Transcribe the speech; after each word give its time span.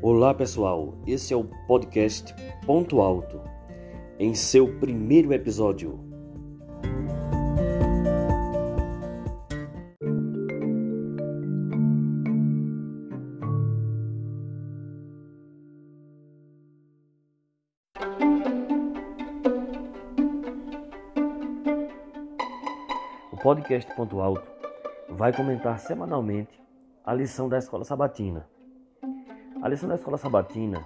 Olá 0.00 0.32
pessoal, 0.32 0.94
esse 1.08 1.34
é 1.34 1.36
o 1.36 1.42
podcast 1.66 2.32
Ponto 2.64 3.00
Alto, 3.00 3.40
em 4.16 4.32
seu 4.32 4.78
primeiro 4.78 5.32
episódio. 5.32 5.98
O 23.32 23.36
podcast 23.36 23.92
Ponto 23.96 24.20
Alto 24.20 24.48
vai 25.08 25.32
comentar 25.32 25.80
semanalmente 25.80 26.62
a 27.04 27.12
lição 27.12 27.48
da 27.48 27.58
escola 27.58 27.84
sabatina 27.84 28.48
a 29.60 29.68
lição 29.68 29.88
da 29.88 29.96
Escola 29.96 30.16
Sabatina 30.16 30.84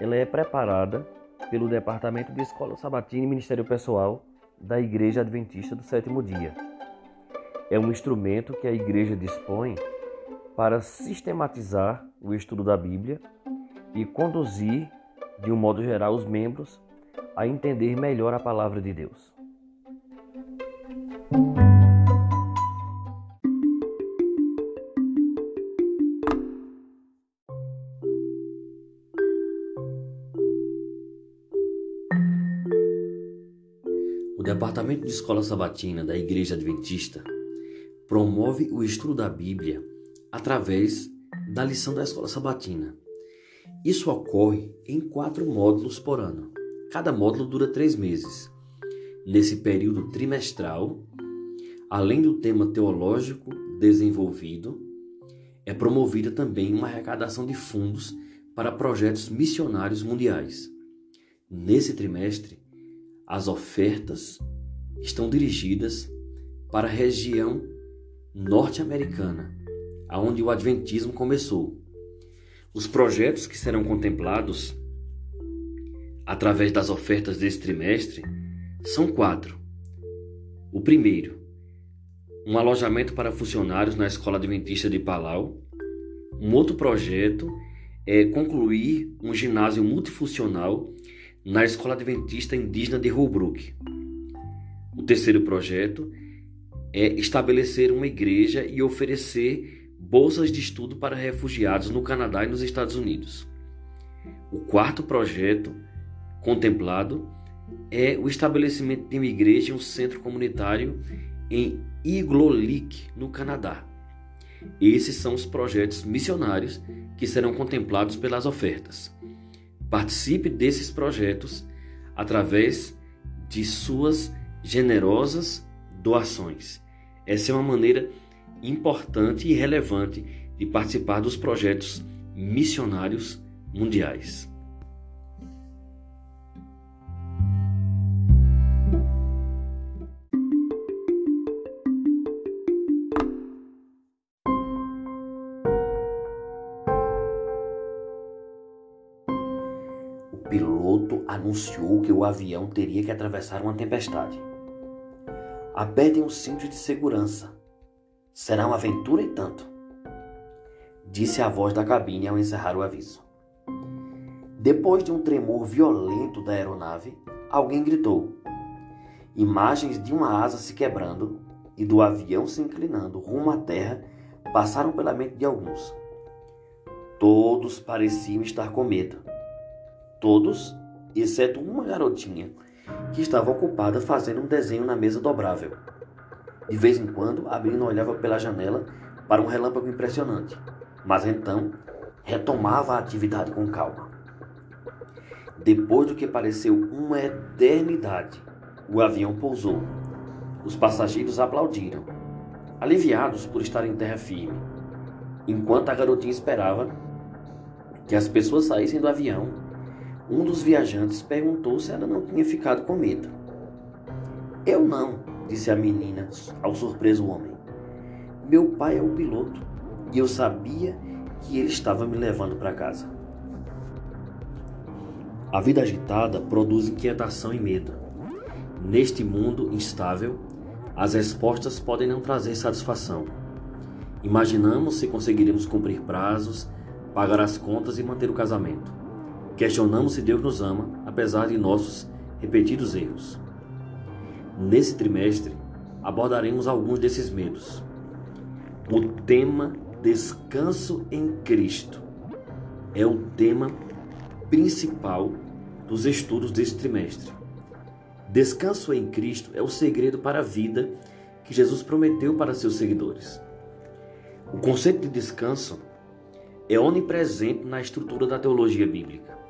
ela 0.00 0.16
é 0.16 0.24
preparada 0.24 1.06
pelo 1.50 1.68
Departamento 1.68 2.32
de 2.32 2.42
Escola 2.42 2.76
Sabatina 2.76 3.24
e 3.24 3.26
Ministério 3.28 3.64
Pessoal 3.64 4.24
da 4.60 4.80
Igreja 4.80 5.20
Adventista 5.20 5.74
do 5.74 5.82
Sétimo 5.82 6.22
Dia. 6.22 6.54
É 7.70 7.78
um 7.78 7.90
instrumento 7.90 8.52
que 8.54 8.66
a 8.66 8.72
igreja 8.72 9.16
dispõe 9.16 9.76
para 10.56 10.80
sistematizar 10.80 12.04
o 12.20 12.34
estudo 12.34 12.64
da 12.64 12.76
Bíblia 12.76 13.20
e 13.94 14.04
conduzir, 14.04 14.90
de 15.38 15.52
um 15.52 15.56
modo 15.56 15.82
geral, 15.82 16.14
os 16.14 16.24
membros 16.24 16.80
a 17.36 17.46
entender 17.46 17.96
melhor 17.96 18.34
a 18.34 18.40
palavra 18.40 18.80
de 18.80 18.92
Deus. 18.92 19.37
Departamento 34.88 35.04
de 35.04 35.12
Escola 35.12 35.42
Sabatina 35.42 36.02
da 36.02 36.16
Igreja 36.16 36.54
Adventista 36.54 37.22
promove 38.08 38.70
o 38.72 38.82
estudo 38.82 39.14
da 39.14 39.28
Bíblia 39.28 39.84
através 40.32 41.10
da 41.52 41.62
lição 41.62 41.92
da 41.92 42.02
Escola 42.02 42.26
Sabatina. 42.26 42.96
Isso 43.84 44.10
ocorre 44.10 44.74
em 44.86 44.98
quatro 44.98 45.44
módulos 45.44 45.98
por 45.98 46.20
ano. 46.20 46.50
Cada 46.90 47.12
módulo 47.12 47.44
dura 47.44 47.68
três 47.68 47.94
meses. 47.94 48.50
Nesse 49.26 49.56
período 49.56 50.10
trimestral, 50.10 51.04
além 51.90 52.22
do 52.22 52.40
tema 52.40 52.72
teológico 52.72 53.50
desenvolvido, 53.78 54.80
é 55.66 55.74
promovida 55.74 56.30
também 56.30 56.72
uma 56.72 56.86
arrecadação 56.86 57.44
de 57.44 57.52
fundos 57.52 58.16
para 58.54 58.72
projetos 58.72 59.28
missionários 59.28 60.02
mundiais. 60.02 60.66
Nesse 61.50 61.92
trimestre, 61.92 62.58
as 63.26 63.48
ofertas 63.48 64.38
estão 65.00 65.28
dirigidas 65.28 66.10
para 66.70 66.86
a 66.86 66.90
região 66.90 67.62
norte-americana, 68.34 69.56
aonde 70.08 70.42
o 70.42 70.50
adventismo 70.50 71.12
começou. 71.12 71.80
Os 72.74 72.86
projetos 72.86 73.46
que 73.46 73.56
serão 73.58 73.82
contemplados 73.82 74.76
através 76.24 76.70
das 76.70 76.90
ofertas 76.90 77.38
desse 77.38 77.58
trimestre 77.58 78.22
são 78.84 79.08
quatro. 79.08 79.58
O 80.70 80.80
primeiro, 80.80 81.38
um 82.46 82.56
alojamento 82.58 83.14
para 83.14 83.32
funcionários 83.32 83.96
na 83.96 84.06
Escola 84.06 84.36
Adventista 84.36 84.88
de 84.88 84.98
Palau. 84.98 85.60
Um 86.40 86.54
outro 86.54 86.76
projeto 86.76 87.50
é 88.06 88.24
concluir 88.26 89.14
um 89.22 89.34
ginásio 89.34 89.82
multifuncional 89.82 90.94
na 91.44 91.64
Escola 91.64 91.94
Adventista 91.94 92.54
Indígena 92.54 92.98
de 92.98 93.08
Holbrook. 93.08 93.74
Terceiro 95.08 95.40
projeto 95.40 96.12
é 96.92 97.14
estabelecer 97.14 97.90
uma 97.90 98.06
igreja 98.06 98.66
e 98.66 98.82
oferecer 98.82 99.90
bolsas 99.98 100.52
de 100.52 100.60
estudo 100.60 100.96
para 100.96 101.16
refugiados 101.16 101.88
no 101.88 102.02
Canadá 102.02 102.44
e 102.44 102.46
nos 102.46 102.60
Estados 102.60 102.94
Unidos. 102.94 103.48
O 104.52 104.58
quarto 104.58 105.02
projeto 105.02 105.74
contemplado 106.42 107.26
é 107.90 108.18
o 108.18 108.28
estabelecimento 108.28 109.08
de 109.08 109.16
uma 109.16 109.24
igreja 109.24 109.70
e 109.70 109.74
um 109.74 109.78
centro 109.78 110.20
comunitário 110.20 111.00
em 111.50 111.80
Iglolik, 112.04 113.08
no 113.16 113.30
Canadá. 113.30 113.86
Esses 114.78 115.16
são 115.16 115.32
os 115.32 115.46
projetos 115.46 116.04
missionários 116.04 116.82
que 117.16 117.26
serão 117.26 117.54
contemplados 117.54 118.14
pelas 118.14 118.44
ofertas. 118.44 119.10
Participe 119.88 120.50
desses 120.50 120.90
projetos 120.90 121.66
através 122.14 122.94
de 123.48 123.64
suas 123.64 124.30
generosas 124.62 125.66
doações. 126.02 126.82
Essa 127.26 127.52
é 127.52 127.54
uma 127.54 127.62
maneira 127.62 128.10
importante 128.62 129.48
e 129.48 129.52
relevante 129.52 130.24
de 130.56 130.66
participar 130.66 131.20
dos 131.20 131.36
projetos 131.36 132.04
missionários 132.34 133.42
mundiais. 133.72 134.48
piloto 150.48 151.22
anunciou 151.28 152.00
que 152.00 152.10
o 152.10 152.24
avião 152.24 152.66
teria 152.66 153.04
que 153.04 153.10
atravessar 153.10 153.62
uma 153.62 153.74
tempestade. 153.74 154.47
Apertem 155.78 156.24
os 156.24 156.34
cintos 156.34 156.68
de 156.68 156.74
segurança. 156.74 157.56
Será 158.34 158.66
uma 158.66 158.74
aventura 158.74 159.22
e 159.22 159.28
tanto. 159.28 159.64
Disse 161.06 161.40
a 161.40 161.48
voz 161.48 161.72
da 161.72 161.84
cabine 161.84 162.26
ao 162.26 162.36
encerrar 162.36 162.76
o 162.76 162.82
aviso. 162.82 163.22
Depois 164.58 165.04
de 165.04 165.12
um 165.12 165.22
tremor 165.22 165.64
violento 165.66 166.42
da 166.42 166.50
aeronave, 166.50 167.16
alguém 167.48 167.84
gritou. 167.84 168.38
Imagens 169.36 170.02
de 170.02 170.12
uma 170.12 170.42
asa 170.42 170.56
se 170.56 170.74
quebrando 170.74 171.38
e 171.76 171.84
do 171.84 172.02
avião 172.02 172.44
se 172.44 172.60
inclinando 172.60 173.20
rumo 173.20 173.48
à 173.48 173.58
terra 173.58 174.02
passaram 174.52 174.90
pela 174.90 175.14
mente 175.14 175.36
de 175.36 175.44
alguns. 175.44 175.94
Todos 177.20 177.78
pareciam 177.78 178.42
estar 178.42 178.72
com 178.72 178.82
medo 178.82 179.22
Todos, 180.20 180.74
exceto 181.14 181.60
uma 181.60 181.84
garotinha, 181.84 182.50
que 183.12 183.20
estava 183.20 183.50
ocupada 183.50 184.00
fazendo 184.00 184.40
um 184.40 184.46
desenho 184.46 184.84
na 184.84 184.96
mesa 184.96 185.20
dobrável. 185.20 185.72
De 186.68 186.76
vez 186.76 186.98
em 186.98 187.06
quando, 187.06 187.48
a 187.48 187.58
menina 187.58 187.84
olhava 187.84 188.14
pela 188.14 188.38
janela 188.38 188.84
para 189.26 189.40
um 189.40 189.46
relâmpago 189.46 189.88
impressionante, 189.88 190.58
mas 191.04 191.24
então 191.24 191.72
retomava 192.22 192.94
a 192.94 192.98
atividade 192.98 193.50
com 193.50 193.66
calma. 193.68 194.08
Depois 195.56 196.08
do 196.08 196.14
que 196.14 196.26
pareceu 196.26 196.74
uma 196.74 197.18
eternidade, 197.18 198.42
o 198.88 199.00
avião 199.00 199.34
pousou. 199.34 199.82
Os 200.64 200.76
passageiros 200.76 201.40
aplaudiram, 201.40 202.04
aliviados 202.80 203.46
por 203.46 203.62
estar 203.62 203.86
em 203.86 203.96
terra 203.96 204.18
firme, 204.18 204.58
enquanto 205.46 205.88
a 205.88 205.94
garotinha 205.94 206.30
esperava 206.30 206.88
que 208.06 208.14
as 208.14 208.28
pessoas 208.28 208.66
saíssem 208.66 209.00
do 209.00 209.08
avião 209.08 209.67
um 210.30 210.44
dos 210.44 210.62
viajantes 210.62 211.22
perguntou 211.22 211.80
se 211.80 211.90
ela 211.90 212.06
não 212.06 212.22
tinha 212.22 212.44
ficado 212.44 212.84
com 212.84 212.94
medo. 212.94 213.28
Eu 214.66 214.86
não, 214.86 215.20
disse 215.48 215.70
a 215.70 215.76
menina 215.76 216.28
ao 216.62 216.74
surpreso 216.74 217.26
homem. 217.26 217.52
Meu 218.48 218.66
pai 218.70 218.98
é 218.98 219.02
o 219.02 219.08
piloto 219.10 219.60
e 220.12 220.18
eu 220.18 220.28
sabia 220.28 220.96
que 221.40 221.58
ele 221.58 221.68
estava 221.68 222.06
me 222.06 222.16
levando 222.16 222.56
para 222.56 222.74
casa. 222.74 223.08
A 225.50 225.62
vida 225.62 225.80
agitada 225.80 226.40
produz 226.40 226.88
inquietação 226.88 227.54
e 227.54 227.58
medo. 227.58 227.92
Neste 228.84 229.24
mundo 229.24 229.70
instável, 229.72 230.38
as 230.94 231.14
respostas 231.14 231.80
podem 231.80 232.06
não 232.06 232.20
trazer 232.20 232.54
satisfação. 232.54 233.24
Imaginamos 234.22 234.96
se 234.96 235.06
conseguiremos 235.06 235.64
cumprir 235.64 236.02
prazos, 236.02 236.68
pagar 237.14 237.40
as 237.40 237.56
contas 237.56 237.98
e 237.98 238.02
manter 238.02 238.28
o 238.28 238.34
casamento. 238.34 238.97
Questionamos 239.58 240.12
se 240.12 240.22
Deus 240.22 240.40
nos 240.40 240.62
ama, 240.62 240.88
apesar 241.04 241.48
de 241.48 241.58
nossos 241.58 242.08
repetidos 242.40 242.94
erros. 242.94 243.36
Nesse 244.56 244.94
trimestre, 244.94 245.52
abordaremos 246.00 246.68
alguns 246.68 247.00
desses 247.00 247.28
medos. 247.28 247.82
O 248.88 249.00
tema 249.24 249.72
Descanso 250.00 251.04
em 251.10 251.38
Cristo 251.42 252.00
é 252.94 253.04
o 253.04 253.18
tema 253.36 253.68
principal 254.48 255.32
dos 255.88 256.06
estudos 256.06 256.52
desse 256.52 256.76
trimestre. 256.76 257.32
Descanso 258.28 258.94
em 258.94 259.08
Cristo 259.08 259.50
é 259.54 259.60
o 259.60 259.66
segredo 259.66 260.18
para 260.18 260.38
a 260.38 260.42
vida 260.42 260.88
que 261.44 261.52
Jesus 261.52 261.82
prometeu 261.82 262.34
para 262.34 262.54
seus 262.54 262.76
seguidores. 262.76 263.40
O 264.54 264.58
conceito 264.58 265.00
de 265.00 265.08
descanso 265.08 265.80
é 266.68 266.78
onipresente 266.78 267.64
na 267.64 267.80
estrutura 267.80 268.24
da 268.24 268.38
teologia 268.38 268.86
bíblica. 268.86 269.47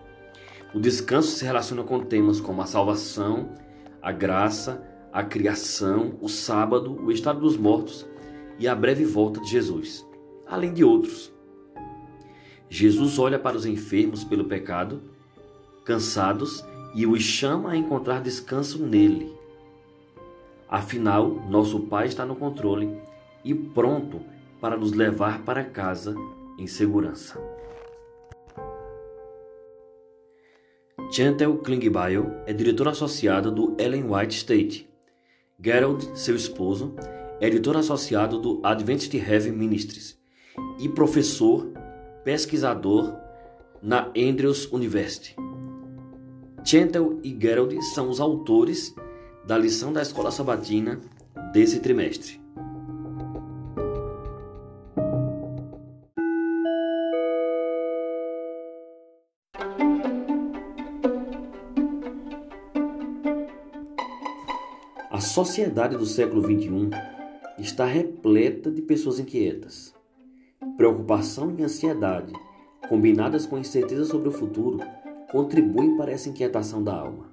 O 0.74 0.78
descanso 0.78 1.30
se 1.30 1.44
relaciona 1.44 1.82
com 1.82 2.00
temas 2.00 2.40
como 2.40 2.60
a 2.60 2.66
salvação, 2.66 3.54
a 4.02 4.12
graça, 4.12 4.82
a 5.10 5.24
criação, 5.24 6.16
o 6.20 6.28
sábado, 6.28 6.92
o 7.02 7.10
estado 7.10 7.40
dos 7.40 7.56
mortos 7.56 8.06
e 8.58 8.68
a 8.68 8.74
breve 8.74 9.04
volta 9.04 9.40
de 9.40 9.48
Jesus, 9.48 10.06
além 10.46 10.74
de 10.74 10.84
outros. 10.84 11.32
Jesus 12.68 13.18
olha 13.18 13.38
para 13.38 13.56
os 13.56 13.64
enfermos 13.64 14.24
pelo 14.24 14.44
pecado, 14.44 15.00
cansados, 15.84 16.62
e 16.94 17.06
os 17.06 17.22
chama 17.22 17.70
a 17.70 17.76
encontrar 17.76 18.20
descanso 18.20 18.84
nele. 18.84 19.34
Afinal, 20.68 21.28
nosso 21.48 21.80
Pai 21.80 22.06
está 22.06 22.26
no 22.26 22.36
controle 22.36 23.00
e 23.42 23.54
pronto 23.54 24.20
para 24.60 24.76
nos 24.76 24.92
levar 24.92 25.42
para 25.44 25.64
casa 25.64 26.14
em 26.58 26.66
segurança. 26.66 27.40
Chantel 31.10 31.56
Klingbeil 31.58 32.26
é 32.46 32.52
diretor 32.52 32.86
associado 32.86 33.50
do 33.50 33.74
Ellen 33.78 34.04
White 34.04 34.36
State. 34.36 34.88
Gerald, 35.58 36.06
seu 36.14 36.36
esposo, 36.36 36.94
é 37.40 37.46
editor 37.46 37.78
associado 37.78 38.38
do 38.38 38.60
Adventist 38.62 39.14
Heaven 39.14 39.52
Ministries 39.52 40.18
e 40.78 40.86
professor 40.86 41.72
pesquisador 42.24 43.16
na 43.82 44.12
Andrews 44.14 44.70
University. 44.70 45.34
Chantel 46.62 47.18
e 47.24 47.36
Gerald 47.40 47.80
são 47.94 48.10
os 48.10 48.20
autores 48.20 48.94
da 49.46 49.56
lição 49.56 49.94
da 49.94 50.02
escola 50.02 50.30
sabatina 50.30 51.00
desse 51.54 51.80
trimestre. 51.80 52.38
Sociedade 65.44 65.96
do 65.96 66.04
século 66.04 66.42
XXI 66.42 66.90
está 67.60 67.84
repleta 67.84 68.72
de 68.72 68.82
pessoas 68.82 69.20
inquietas. 69.20 69.94
Preocupação 70.76 71.54
e 71.56 71.62
ansiedade, 71.62 72.32
combinadas 72.88 73.46
com 73.46 73.56
incerteza 73.56 74.04
sobre 74.04 74.28
o 74.28 74.32
futuro, 74.32 74.80
contribuem 75.30 75.96
para 75.96 76.10
essa 76.10 76.28
inquietação 76.28 76.82
da 76.82 76.92
alma. 76.92 77.32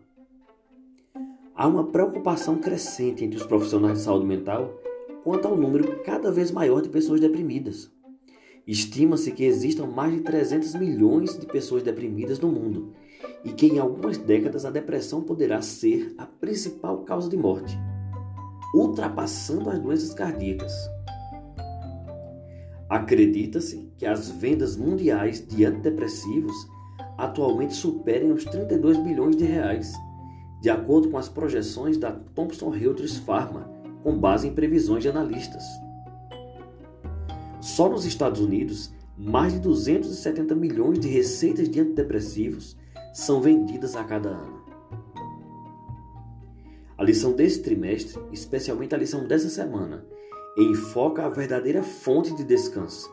Há 1.55 1.67
uma 1.67 1.87
preocupação 1.87 2.59
crescente 2.59 3.25
entre 3.25 3.39
os 3.39 3.45
profissionais 3.47 3.97
de 3.97 4.03
saúde 4.03 4.27
mental 4.27 4.79
quanto 5.23 5.47
ao 5.47 5.57
número 5.57 6.03
cada 6.03 6.31
vez 6.31 6.51
maior 6.51 6.83
de 6.83 6.89
pessoas 6.89 7.19
deprimidas. 7.19 7.91
Estima-se 8.67 9.31
que 9.31 9.45
existam 9.45 9.87
mais 9.87 10.13
de 10.13 10.21
300 10.21 10.75
milhões 10.75 11.39
de 11.39 11.47
pessoas 11.47 11.81
deprimidas 11.81 12.39
no 12.39 12.49
mundo 12.49 12.93
e 13.43 13.51
que 13.51 13.65
em 13.65 13.79
algumas 13.79 14.15
décadas 14.19 14.63
a 14.63 14.69
depressão 14.69 15.23
poderá 15.23 15.59
ser 15.63 16.13
a 16.19 16.27
principal 16.27 16.99
causa 16.99 17.27
de 17.27 17.37
morte, 17.37 17.75
ultrapassando 18.73 19.69
as 19.69 19.79
doenças 19.79 20.13
cardíacas. 20.13 20.73
Acredita-se 22.89 23.91
que 23.97 24.05
as 24.05 24.29
vendas 24.29 24.77
mundiais 24.77 25.45
de 25.45 25.65
antidepressivos 25.65 26.55
atualmente 27.17 27.73
superem 27.73 28.31
os 28.31 28.45
32 28.45 28.97
bilhões 28.97 29.35
de 29.35 29.45
reais, 29.45 29.93
de 30.61 30.69
acordo 30.69 31.09
com 31.09 31.17
as 31.17 31.29
projeções 31.29 31.97
da 31.97 32.11
Thomson 32.11 32.69
Reuters 32.69 33.17
Pharma, 33.17 33.69
com 34.03 34.17
base 34.17 34.47
em 34.47 34.53
previsões 34.53 35.03
de 35.03 35.09
analistas. 35.09 35.63
Só 37.59 37.89
nos 37.89 38.05
Estados 38.05 38.39
Unidos, 38.39 38.93
mais 39.17 39.53
de 39.53 39.59
270 39.59 40.53
milhões 40.53 40.99
de 40.99 41.07
receitas 41.07 41.69
de 41.69 41.79
antidepressivos 41.79 42.77
são 43.13 43.41
vendidas 43.41 43.95
a 43.95 44.03
cada 44.03 44.29
ano. 44.29 44.54
A 47.05 47.07
lição 47.07 47.33
desse 47.33 47.61
trimestre, 47.61 48.19
especialmente 48.31 48.95
a 48.95 48.97
lição 48.97 49.27
dessa 49.27 49.47
semana, 49.47 50.03
enfoca 50.57 51.23
a 51.23 51.29
verdadeira 51.29 51.83
fonte 51.83 52.35
de 52.35 52.43
descanso 52.43 53.07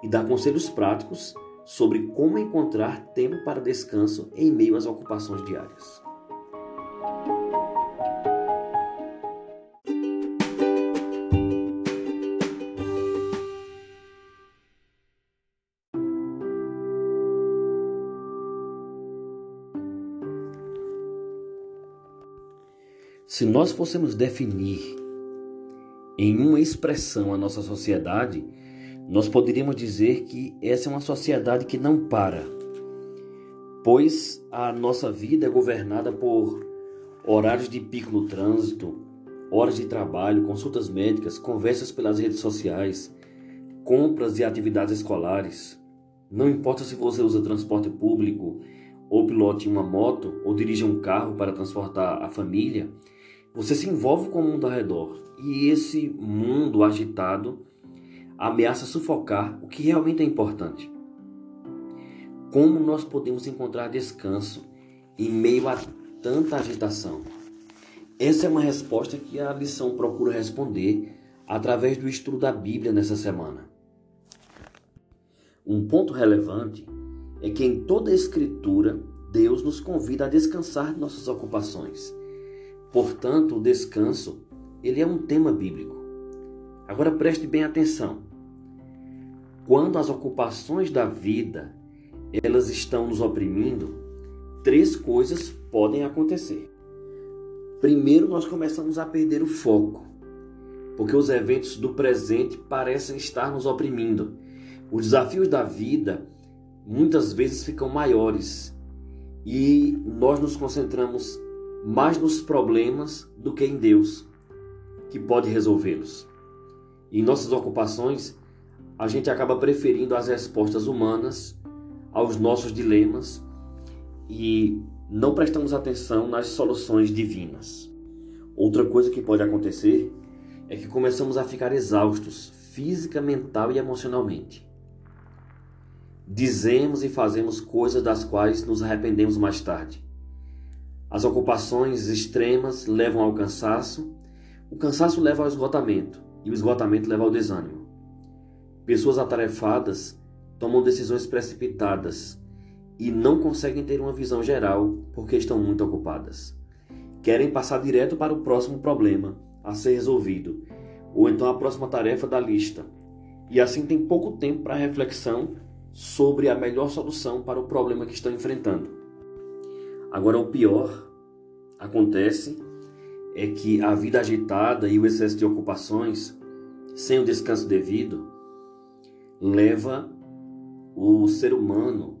e 0.00 0.08
dá 0.08 0.22
conselhos 0.22 0.70
práticos 0.70 1.34
sobre 1.64 2.06
como 2.14 2.38
encontrar 2.38 3.04
tempo 3.14 3.42
para 3.44 3.60
descanso 3.60 4.30
em 4.36 4.52
meio 4.52 4.76
às 4.76 4.86
ocupações 4.86 5.44
diárias. 5.44 6.00
Se 23.32 23.46
nós 23.46 23.72
fôssemos 23.72 24.14
definir 24.14 24.94
em 26.18 26.36
uma 26.36 26.60
expressão 26.60 27.32
a 27.32 27.38
nossa 27.38 27.62
sociedade, 27.62 28.44
nós 29.08 29.26
poderíamos 29.26 29.74
dizer 29.74 30.24
que 30.24 30.54
essa 30.60 30.90
é 30.90 30.92
uma 30.92 31.00
sociedade 31.00 31.64
que 31.64 31.78
não 31.78 32.08
para, 32.08 32.44
pois 33.82 34.46
a 34.52 34.70
nossa 34.70 35.10
vida 35.10 35.46
é 35.46 35.48
governada 35.48 36.12
por 36.12 36.62
horários 37.26 37.70
de 37.70 37.80
pico 37.80 38.12
no 38.12 38.26
trânsito, 38.26 39.00
horas 39.50 39.76
de 39.76 39.86
trabalho, 39.86 40.44
consultas 40.44 40.90
médicas, 40.90 41.38
conversas 41.38 41.90
pelas 41.90 42.18
redes 42.18 42.38
sociais, 42.38 43.16
compras 43.82 44.38
e 44.38 44.44
atividades 44.44 44.98
escolares. 44.98 45.80
Não 46.30 46.50
importa 46.50 46.84
se 46.84 46.94
você 46.96 47.22
usa 47.22 47.40
transporte 47.40 47.88
público, 47.88 48.60
ou 49.08 49.26
pilote 49.26 49.70
uma 49.70 49.82
moto, 49.82 50.34
ou 50.44 50.54
dirige 50.54 50.84
um 50.84 51.00
carro 51.00 51.34
para 51.34 51.52
transportar 51.52 52.22
a 52.22 52.28
família, 52.28 52.90
você 53.54 53.74
se 53.74 53.88
envolve 53.88 54.30
com 54.30 54.40
o 54.40 54.44
mundo 54.44 54.66
ao 54.66 54.72
redor. 54.72 55.20
E 55.38 55.68
esse 55.68 56.08
mundo 56.08 56.84
agitado 56.84 57.66
ameaça 58.38 58.86
sufocar 58.86 59.58
o 59.62 59.68
que 59.68 59.82
realmente 59.82 60.22
é 60.22 60.24
importante. 60.24 60.90
Como 62.52 62.78
nós 62.80 63.04
podemos 63.04 63.46
encontrar 63.46 63.88
descanso 63.88 64.64
em 65.18 65.30
meio 65.30 65.68
a 65.68 65.76
tanta 66.20 66.56
agitação? 66.56 67.22
Essa 68.18 68.46
é 68.46 68.48
uma 68.48 68.60
resposta 68.60 69.16
que 69.16 69.40
a 69.40 69.52
lição 69.52 69.96
procura 69.96 70.32
responder 70.32 71.12
através 71.46 71.96
do 71.96 72.08
estudo 72.08 72.38
da 72.38 72.52
Bíblia 72.52 72.92
nessa 72.92 73.16
semana. 73.16 73.68
Um 75.66 75.86
ponto 75.86 76.12
relevante 76.12 76.86
é 77.40 77.50
que 77.50 77.64
em 77.64 77.84
toda 77.84 78.10
a 78.10 78.14
Escritura 78.14 79.00
Deus 79.32 79.62
nos 79.62 79.80
convida 79.80 80.26
a 80.26 80.28
descansar 80.28 80.92
de 80.92 81.00
nossas 81.00 81.26
ocupações. 81.26 82.14
Portanto, 82.92 83.56
o 83.56 83.60
descanso 83.60 84.42
ele 84.82 85.00
é 85.00 85.06
um 85.06 85.18
tema 85.18 85.50
bíblico. 85.52 85.96
Agora 86.86 87.10
preste 87.10 87.46
bem 87.46 87.64
atenção. 87.64 88.18
Quando 89.66 89.98
as 89.98 90.10
ocupações 90.10 90.90
da 90.90 91.06
vida 91.06 91.74
elas 92.42 92.68
estão 92.68 93.06
nos 93.06 93.20
oprimindo, 93.20 93.94
três 94.64 94.96
coisas 94.96 95.50
podem 95.70 96.04
acontecer. 96.04 96.70
Primeiro, 97.80 98.28
nós 98.28 98.46
começamos 98.46 98.98
a 98.98 99.04
perder 99.04 99.42
o 99.42 99.46
foco, 99.46 100.06
porque 100.96 101.16
os 101.16 101.28
eventos 101.28 101.76
do 101.76 101.94
presente 101.94 102.56
parecem 102.56 103.16
estar 103.16 103.50
nos 103.50 103.66
oprimindo. 103.66 104.36
Os 104.90 105.06
desafios 105.06 105.48
da 105.48 105.62
vida 105.62 106.26
muitas 106.86 107.32
vezes 107.32 107.64
ficam 107.64 107.88
maiores 107.88 108.74
e 109.44 109.98
nós 110.04 110.38
nos 110.38 110.56
concentramos 110.56 111.38
mais 111.84 112.16
nos 112.18 112.40
problemas 112.40 113.28
do 113.36 113.52
que 113.52 113.64
em 113.64 113.76
Deus, 113.76 114.26
que 115.10 115.18
pode 115.18 115.48
resolvê-los. 115.48 116.28
Em 117.10 117.22
nossas 117.22 117.52
ocupações, 117.52 118.36
a 118.98 119.08
gente 119.08 119.28
acaba 119.28 119.56
preferindo 119.56 120.14
as 120.14 120.28
respostas 120.28 120.86
humanas 120.86 121.58
aos 122.12 122.38
nossos 122.38 122.72
dilemas 122.72 123.42
e 124.28 124.80
não 125.10 125.34
prestamos 125.34 125.72
atenção 125.72 126.28
nas 126.28 126.46
soluções 126.46 127.10
divinas. 127.10 127.90
Outra 128.56 128.84
coisa 128.84 129.10
que 129.10 129.20
pode 129.20 129.42
acontecer 129.42 130.12
é 130.68 130.76
que 130.76 130.86
começamos 130.86 131.36
a 131.36 131.44
ficar 131.44 131.72
exaustos 131.72 132.52
física, 132.72 133.20
mental 133.20 133.72
e 133.72 133.78
emocionalmente. 133.78 134.66
Dizemos 136.26 137.02
e 137.02 137.08
fazemos 137.08 137.60
coisas 137.60 138.02
das 138.02 138.24
quais 138.24 138.64
nos 138.64 138.82
arrependemos 138.82 139.36
mais 139.36 139.60
tarde. 139.60 140.01
As 141.12 141.26
ocupações 141.26 142.08
extremas 142.08 142.86
levam 142.86 143.22
ao 143.22 143.34
cansaço, 143.34 144.16
o 144.70 144.76
cansaço 144.76 145.20
leva 145.20 145.42
ao 145.42 145.48
esgotamento 145.48 146.22
e 146.42 146.48
o 146.48 146.54
esgotamento 146.54 147.06
leva 147.06 147.22
ao 147.22 147.30
desânimo. 147.30 147.86
Pessoas 148.86 149.18
atarefadas 149.18 150.18
tomam 150.58 150.82
decisões 150.82 151.26
precipitadas 151.26 152.40
e 152.98 153.10
não 153.10 153.40
conseguem 153.40 153.84
ter 153.84 154.00
uma 154.00 154.14
visão 154.14 154.42
geral 154.42 154.96
porque 155.12 155.36
estão 155.36 155.58
muito 155.58 155.84
ocupadas. 155.84 156.56
Querem 157.22 157.50
passar 157.50 157.82
direto 157.82 158.16
para 158.16 158.32
o 158.32 158.40
próximo 158.40 158.78
problema 158.78 159.36
a 159.62 159.74
ser 159.74 159.92
resolvido, 159.92 160.64
ou 161.14 161.28
então 161.28 161.46
a 161.46 161.58
próxima 161.58 161.88
tarefa 161.88 162.26
da 162.26 162.40
lista, 162.40 162.86
e 163.50 163.60
assim 163.60 163.84
tem 163.84 164.06
pouco 164.06 164.38
tempo 164.38 164.62
para 164.62 164.76
reflexão 164.76 165.56
sobre 165.92 166.48
a 166.48 166.54
melhor 166.54 166.88
solução 166.88 167.42
para 167.42 167.60
o 167.60 167.64
problema 167.64 168.06
que 168.06 168.14
estão 168.14 168.32
enfrentando. 168.32 168.88
Agora, 170.12 170.38
o 170.38 170.48
pior 170.48 171.10
acontece 171.78 172.62
é 173.34 173.46
que 173.46 173.80
a 173.80 173.94
vida 173.94 174.20
agitada 174.20 174.86
e 174.86 174.98
o 174.98 175.06
excesso 175.06 175.36
de 175.36 175.46
ocupações, 175.46 176.38
sem 176.94 177.18
o 177.18 177.24
descanso 177.24 177.66
devido, 177.66 178.30
leva 179.40 180.12
o 180.94 181.26
ser 181.26 181.54
humano, 181.54 182.20